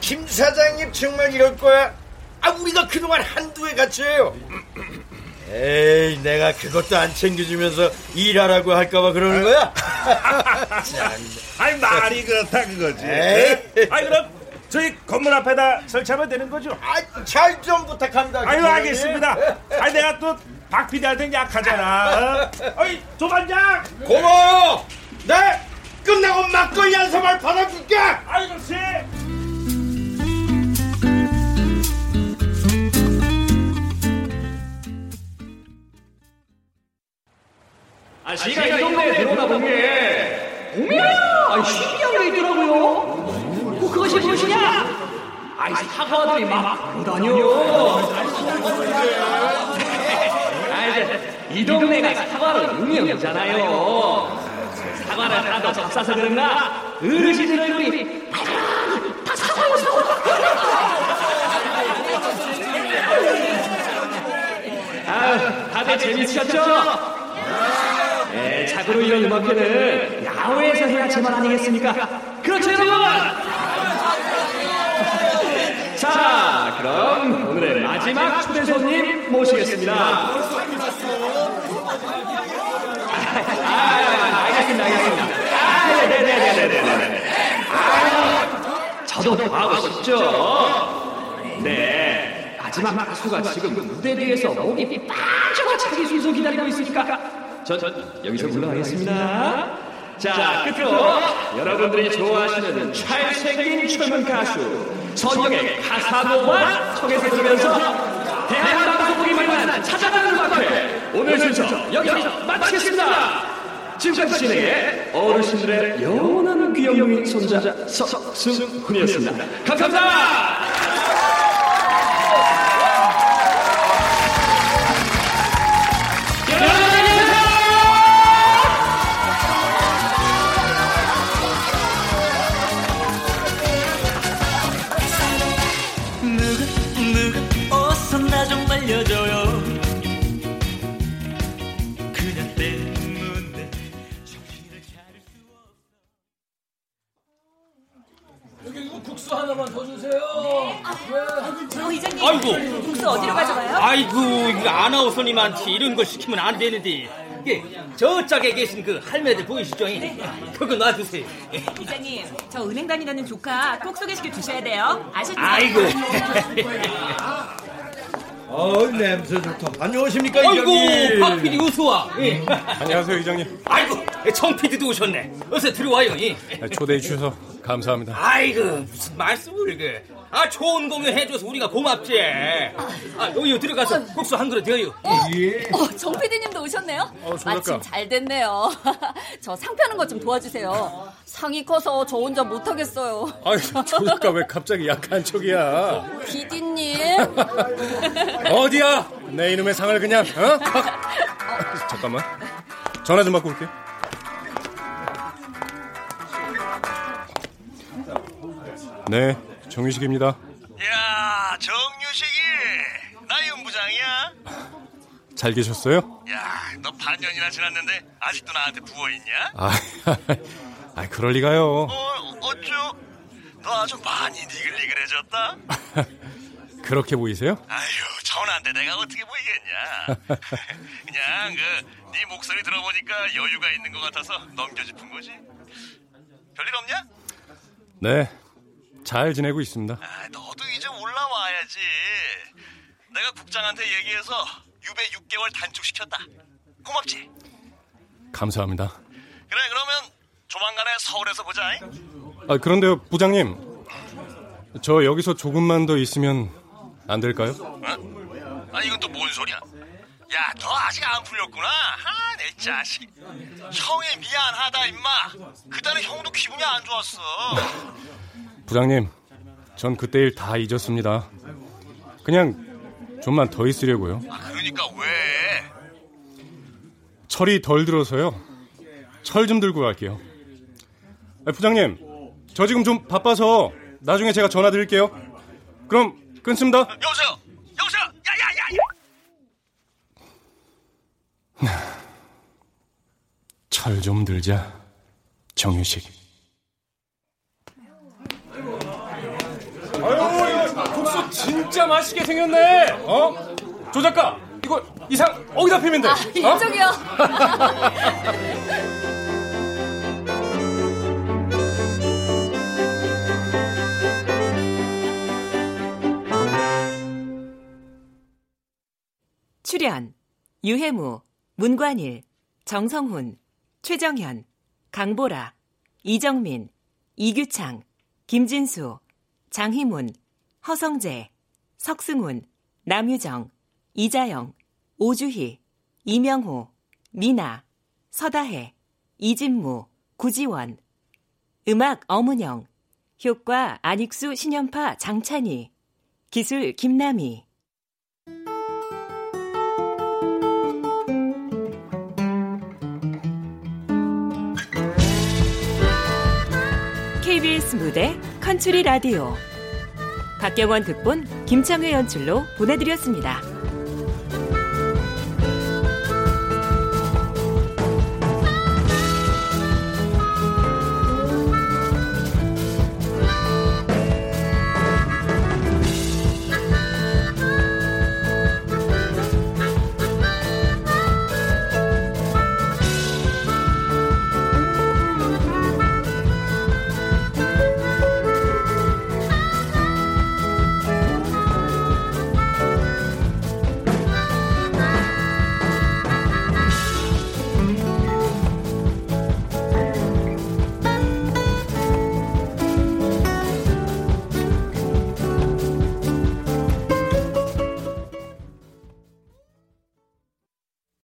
김 0.00 0.26
사장님 0.26 0.90
정말 0.92 1.32
이럴 1.34 1.54
거야? 1.56 1.94
아 2.40 2.50
우리가 2.50 2.86
그동안 2.88 3.20
한두 3.20 3.68
해 3.68 3.74
같이 3.74 4.02
해요. 4.04 4.34
에이 5.52 6.18
내가 6.22 6.52
그것도 6.52 6.96
안 6.96 7.14
챙겨주면서 7.14 7.90
일하라고 8.14 8.72
할까봐 8.72 9.12
그러는 9.12 9.42
거야? 9.44 9.72
아니 11.58 11.78
말이 11.78 12.24
그렇다 12.24 12.64
그거지. 12.64 13.04
에이. 13.04 13.86
아니 13.90 14.08
그럼 14.08 14.28
저희 14.70 14.94
건물 15.06 15.32
앞에다 15.34 15.82
설치하면 15.86 16.28
되는 16.28 16.48
거죠? 16.48 16.70
잘좀 17.24 17.86
부탁합니다. 17.86 18.42
아유. 18.46 18.64
알겠습니다. 18.64 19.36
아니 19.78 19.92
내가 19.92 20.18
또 20.18 20.36
박 20.70 20.86
PD한테 20.90 21.32
약하잖아. 21.32 22.10
어? 22.10 22.50
어이 22.76 23.00
조반장. 23.18 23.82
고마워요. 24.04 24.84
네 25.26 25.34
끝나고 26.04 26.46
막걸리 26.48 26.94
한 26.94 27.10
사발 27.10 27.38
받아줄게. 27.38 27.96
아이고 27.98 28.58
씨. 28.58 28.74
아, 38.24 38.36
제가 38.36 38.66
이 38.66 38.80
동네에 38.80 39.14
들어오다 39.14 39.46
본 39.46 39.60
게, 39.62 40.72
어머야! 40.76 41.46
아이, 41.48 41.64
신기한 41.64 42.18
게 42.18 42.28
있더라고요. 42.28 42.66
뭐, 43.80 43.90
그것이 43.90 44.20
무엇이냐? 44.20 44.84
아이, 45.58 45.74
사과들이 45.74 46.44
막 46.44 47.04
다녀. 47.04 47.32
이 51.50 51.64
동네가 51.64 52.14
사과로 52.26 52.64
유명하잖아요. 52.80 54.38
사과를 55.06 55.54
하도 55.54 55.72
접사서 55.72 56.14
그런가? 56.14 56.94
어르신들 57.02 57.60
얼굴이 57.60 58.30
다 59.24 59.36
사과였어. 59.36 60.08
아, 65.06 65.70
다들 65.72 65.98
재밌으셨죠? 65.98 66.64
네, 68.32 68.66
자고로 68.66 69.00
이런 69.00 69.24
음악회는 69.24 70.24
야외에서 70.24 70.86
해야 70.86 71.08
제맛 71.08 71.32
아니겠습니까? 71.34 71.94
그렇죠, 72.42 72.72
여러분! 72.72 72.94
자, 76.18 76.74
그럼 76.78 77.48
오늘의 77.50 77.80
마지막 77.84 78.42
초대 78.42 78.64
손님 78.64 79.30
모시겠습니다. 79.30 79.92
아, 83.64 84.44
알겠습니다, 84.46 84.84
알겠습니다. 84.84 85.26
네네네네네네. 85.86 87.22
아, 87.70 89.06
저도 89.06 89.44
하고 89.44 89.88
싶죠. 89.90 90.18
네. 91.62 92.56
마지막 92.60 92.96
가수가 92.96 93.42
지금 93.42 93.74
무대 93.86 94.16
뒤에서 94.16 94.50
목이 94.54 95.06
빠져가 95.06 95.76
자기 95.78 96.04
순서 96.04 96.32
기다리고 96.32 96.66
있으니까 96.66 97.18
저, 97.64 97.78
저 97.78 97.92
여기서 98.24 98.48
물러가겠습니다. 98.48 99.78
자, 100.18 100.64
끝으로 100.64 101.20
여러분들이 101.56 102.10
좋아하시는 102.10 102.92
잘생긴 102.92 103.86
젊은 103.86 104.24
가수 104.24 104.98
선영의 105.18 105.80
가사노만 105.80 106.94
청해서 106.96 107.28
들으면서 107.28 108.46
대한방송국이 108.48 109.34
만난 109.34 109.82
찾아가는 109.82 110.32
음악회 110.32 111.10
오늘 111.12 111.38
순서 111.38 111.92
여기서 111.92 112.44
마치겠습니다. 112.46 113.48
지금까지 113.98 114.38
진행해 114.38 115.10
어르신들의 115.12 116.02
영원한 116.02 116.72
귀염둥이 116.72 117.26
손자 117.26 117.60
석승훈이었습니다. 117.88 119.44
감사합니다. 119.66 120.97
아나운서님한테 155.38 155.70
이런 155.70 155.94
거 155.94 156.04
시키면 156.04 156.38
안 156.38 156.58
되는데. 156.58 157.08
이게 157.42 157.62
저 157.96 158.26
짝에 158.26 158.52
계신 158.52 158.82
그 158.82 159.00
할매들 159.04 159.46
보이시죠? 159.46 159.86
그거 160.58 160.74
놔주세요. 160.74 161.24
이장님, 161.80 162.26
저 162.50 162.64
은행 162.64 162.86
다니다는 162.86 163.24
조카 163.24 163.78
꼭 163.78 163.96
소개시켜 163.96 164.30
주셔야 164.32 164.62
돼요. 164.62 165.10
아셨죠? 165.14 165.40
아이고. 165.40 165.80
어 168.50 168.86
냄새 168.86 169.40
좋다. 169.40 169.72
안녕하십니까 169.78 170.40
아이고, 170.40 170.72
이장님. 170.72 171.20
박 171.20 171.42
PD 171.42 171.58
어서 171.60 171.84
와. 171.84 172.10
예. 172.18 172.42
안녕하세요, 172.80 173.18
이장님. 173.18 173.60
아이고, 173.66 174.04
청 174.34 174.56
PD도 174.56 174.88
오셨네. 174.88 175.32
어서 175.50 175.70
들어와요. 175.72 176.16
예. 176.18 176.34
초대해 176.70 176.98
주셔서 176.98 177.36
감사합니다. 177.62 178.14
아이고 178.16 178.64
무슨 178.90 179.16
말씀을 179.16 179.76
그. 179.78 180.17
아 180.30 180.48
좋은 180.48 180.88
공연 180.88 181.16
해줘서 181.16 181.46
우리가 181.46 181.68
고맙지. 181.70 182.20
아 183.16 183.30
여기 183.34 183.58
들어가서 183.58 184.04
국수 184.14 184.36
한 184.36 184.48
그릇 184.48 184.62
드어요. 184.62 184.88
어, 184.88 185.96
정 185.96 186.12
PD님도 186.18 186.62
오셨네요? 186.62 187.10
어, 187.22 187.36
정 187.36 187.54
마침. 187.54 187.80
잘 187.80 188.08
됐네요. 188.08 188.70
저상 189.40 189.74
펴는 189.74 189.96
것 189.96 190.08
좀 190.08 190.18
도와주세요. 190.20 191.12
상이 191.26 191.64
커서 191.64 192.04
저 192.06 192.16
혼자 192.16 192.42
못하겠어요. 192.42 193.30
아유, 193.44 193.58
조작가 193.84 194.30
왜 194.30 194.42
갑자기 194.46 194.88
약한 194.88 195.22
척이야? 195.22 196.22
PD님. 196.26 196.96
어디야? 198.50 199.10
내 199.28 199.52
이놈의 199.52 199.74
상을 199.74 200.00
그냥, 200.00 200.24
어? 200.24 200.58
확. 200.62 201.88
잠깐만. 201.90 202.22
전화 203.04 203.22
좀 203.22 203.34
받고 203.34 203.50
올게. 203.50 203.66
네, 209.10 209.36
정유식입니다. 209.78 210.26
야, 210.26 211.56
정유식이 211.60 212.38
나 213.28 213.46
연부장이야. 213.46 214.32
잘 215.36 215.52
계셨어요? 215.52 216.24
야, 216.30 216.72
너 216.82 216.90
반년이나 216.90 217.48
지났는데 217.48 218.04
아직도 218.18 218.52
나한테 218.52 218.80
부어 218.80 219.08
있냐? 219.10 219.52
아, 219.54 219.70
아 220.96 221.08
그럴 221.10 221.30
리가요. 221.32 221.62
어, 221.64 222.38
어쭈? 222.40 222.72
너 223.62 223.82
아주 223.82 223.96
많이 224.04 224.40
니글니글해졌다. 224.40 225.56
그렇게 226.82 227.14
보이세요? 227.14 227.56
아휴, 227.68 228.22
전화인데 228.24 228.72
내가 228.72 228.96
어떻게 228.96 229.22
보이겠냐? 229.24 230.16
그냥 231.06 231.54
그 231.54 231.98
네 232.10 232.24
목소리 232.26 232.62
들어보니까 232.64 233.34
여유가 233.36 233.70
있는 233.70 233.92
것 233.92 234.00
같아서 234.00 234.38
넘겨 234.56 234.82
짚은 234.82 235.08
거지. 235.12 235.28
별일 236.56 236.74
없냐? 236.74 237.04
네, 238.00 238.28
잘 239.08 239.32
지내고 239.32 239.62
있습니다. 239.62 239.94
아, 240.02 240.28
너도 240.30 240.68
이제 240.76 240.86
올라와야지. 240.86 241.78
내가 243.14 243.30
국장한테 243.32 243.82
얘기해서 244.00 244.44
유배 244.84 245.02
6개월 245.12 245.50
단축시켰다. 245.54 246.18
고맙지? 246.84 247.30
감사합니다. 248.32 248.88
그래, 249.48 249.60
그러면 249.70 250.12
조만간에 250.48 250.90
서울에서 251.00 251.42
보자. 251.42 251.62
아, 252.50 252.58
그런데요, 252.58 253.02
부장님. 253.04 253.86
저 254.82 255.02
여기서 255.02 255.32
조금만 255.36 255.86
더 255.86 255.96
있으면 255.96 256.50
안 257.08 257.20
될까요? 257.20 257.54
어? 257.60 257.80
아, 258.74 258.82
이건 258.82 259.00
또 259.00 259.08
뭔 259.08 259.26
소리야? 259.32 259.56
야, 259.56 260.52
너 260.60 260.76
아직 260.76 261.02
안 261.08 261.22
풀렸구나. 261.22 261.66
아, 261.66 262.36
내 262.36 262.54
자식. 262.58 263.08
형이 263.18 264.16
미안하다, 264.18 264.84
임마. 264.84 265.08
그때는 265.70 266.02
형도 266.02 266.30
기분이 266.30 266.62
안 266.62 266.84
좋았어. 266.84 267.22
부장님, 268.68 269.08
전 269.76 269.96
그때 269.96 270.18
일 270.20 270.34
다 270.34 270.56
잊었습니다. 270.56 271.28
그냥 272.22 272.66
좀만 273.22 273.48
더 273.50 273.66
있으려고요. 273.66 274.20
아, 274.30 274.38
그러니까 274.50 274.84
왜? 274.88 275.06
철이 277.28 277.62
덜 277.62 277.84
들어서요. 277.84 278.38
철 279.22 279.46
좀 279.46 279.60
들고 279.60 279.80
갈게요. 279.80 280.20
아, 281.46 281.52
부장님, 281.52 281.98
저 282.54 282.66
지금 282.66 282.84
좀 282.84 283.04
바빠서 283.06 283.72
나중에 284.00 284.32
제가 284.32 284.48
전화 284.48 284.70
드릴게요. 284.70 285.08
그럼 285.88 286.14
끊습니다. 286.42 286.78
여보세요? 286.80 287.38
여보세요? 287.78 288.02
야, 288.02 288.32
야, 288.40 288.46
야, 288.58 288.64
야. 288.76 288.78
철 293.70 294.00
좀 294.02 294.24
들자. 294.24 294.78
정유식. 295.54 296.17
아유, 300.02 300.74
국수 300.94 301.30
진짜 301.30 301.86
맛있게 301.86 302.24
생겼네. 302.24 302.86
어? 303.04 303.34
조 303.92 304.00
작가, 304.02 304.38
이거 304.64 304.82
이상 305.08 305.26
어디다 305.54 305.80
피면 305.80 306.02
돼? 306.02 306.08
아, 306.08 306.12
어? 306.12 306.16
이쪽이요. 306.56 306.86
출연 319.62 320.14
유해무, 320.64 321.20
문관일, 321.56 322.22
정성훈, 322.64 323.36
최정현, 323.82 324.44
강보라, 324.90 325.54
이정민, 326.02 326.68
이규창, 327.16 327.82
김진수, 328.26 328.98
장희문, 329.50 330.10
허성재, 330.66 331.30
석승훈, 331.76 332.42
남유정, 332.84 333.50
이자영, 333.94 334.54
오주희, 334.98 335.60
이명호, 336.04 336.68
미나, 337.10 337.64
서다혜, 338.10 338.74
이진무, 339.18 339.86
구지원, 340.16 340.78
음악 341.68 342.00
어문영, 342.06 342.66
효과 343.24 343.78
안익수 343.82 344.34
신연파 344.34 344.96
장찬희, 344.96 345.70
기술 346.30 346.72
김남희. 346.72 347.46
KBS 357.22 357.76
무대 357.76 358.18
컨츄리 358.48 358.82
라디오 358.82 359.34
박경원 360.40 360.82
극본 360.82 361.44
김창회 361.44 361.92
연출로 361.92 362.44
보내드렸습니다. 362.56 363.42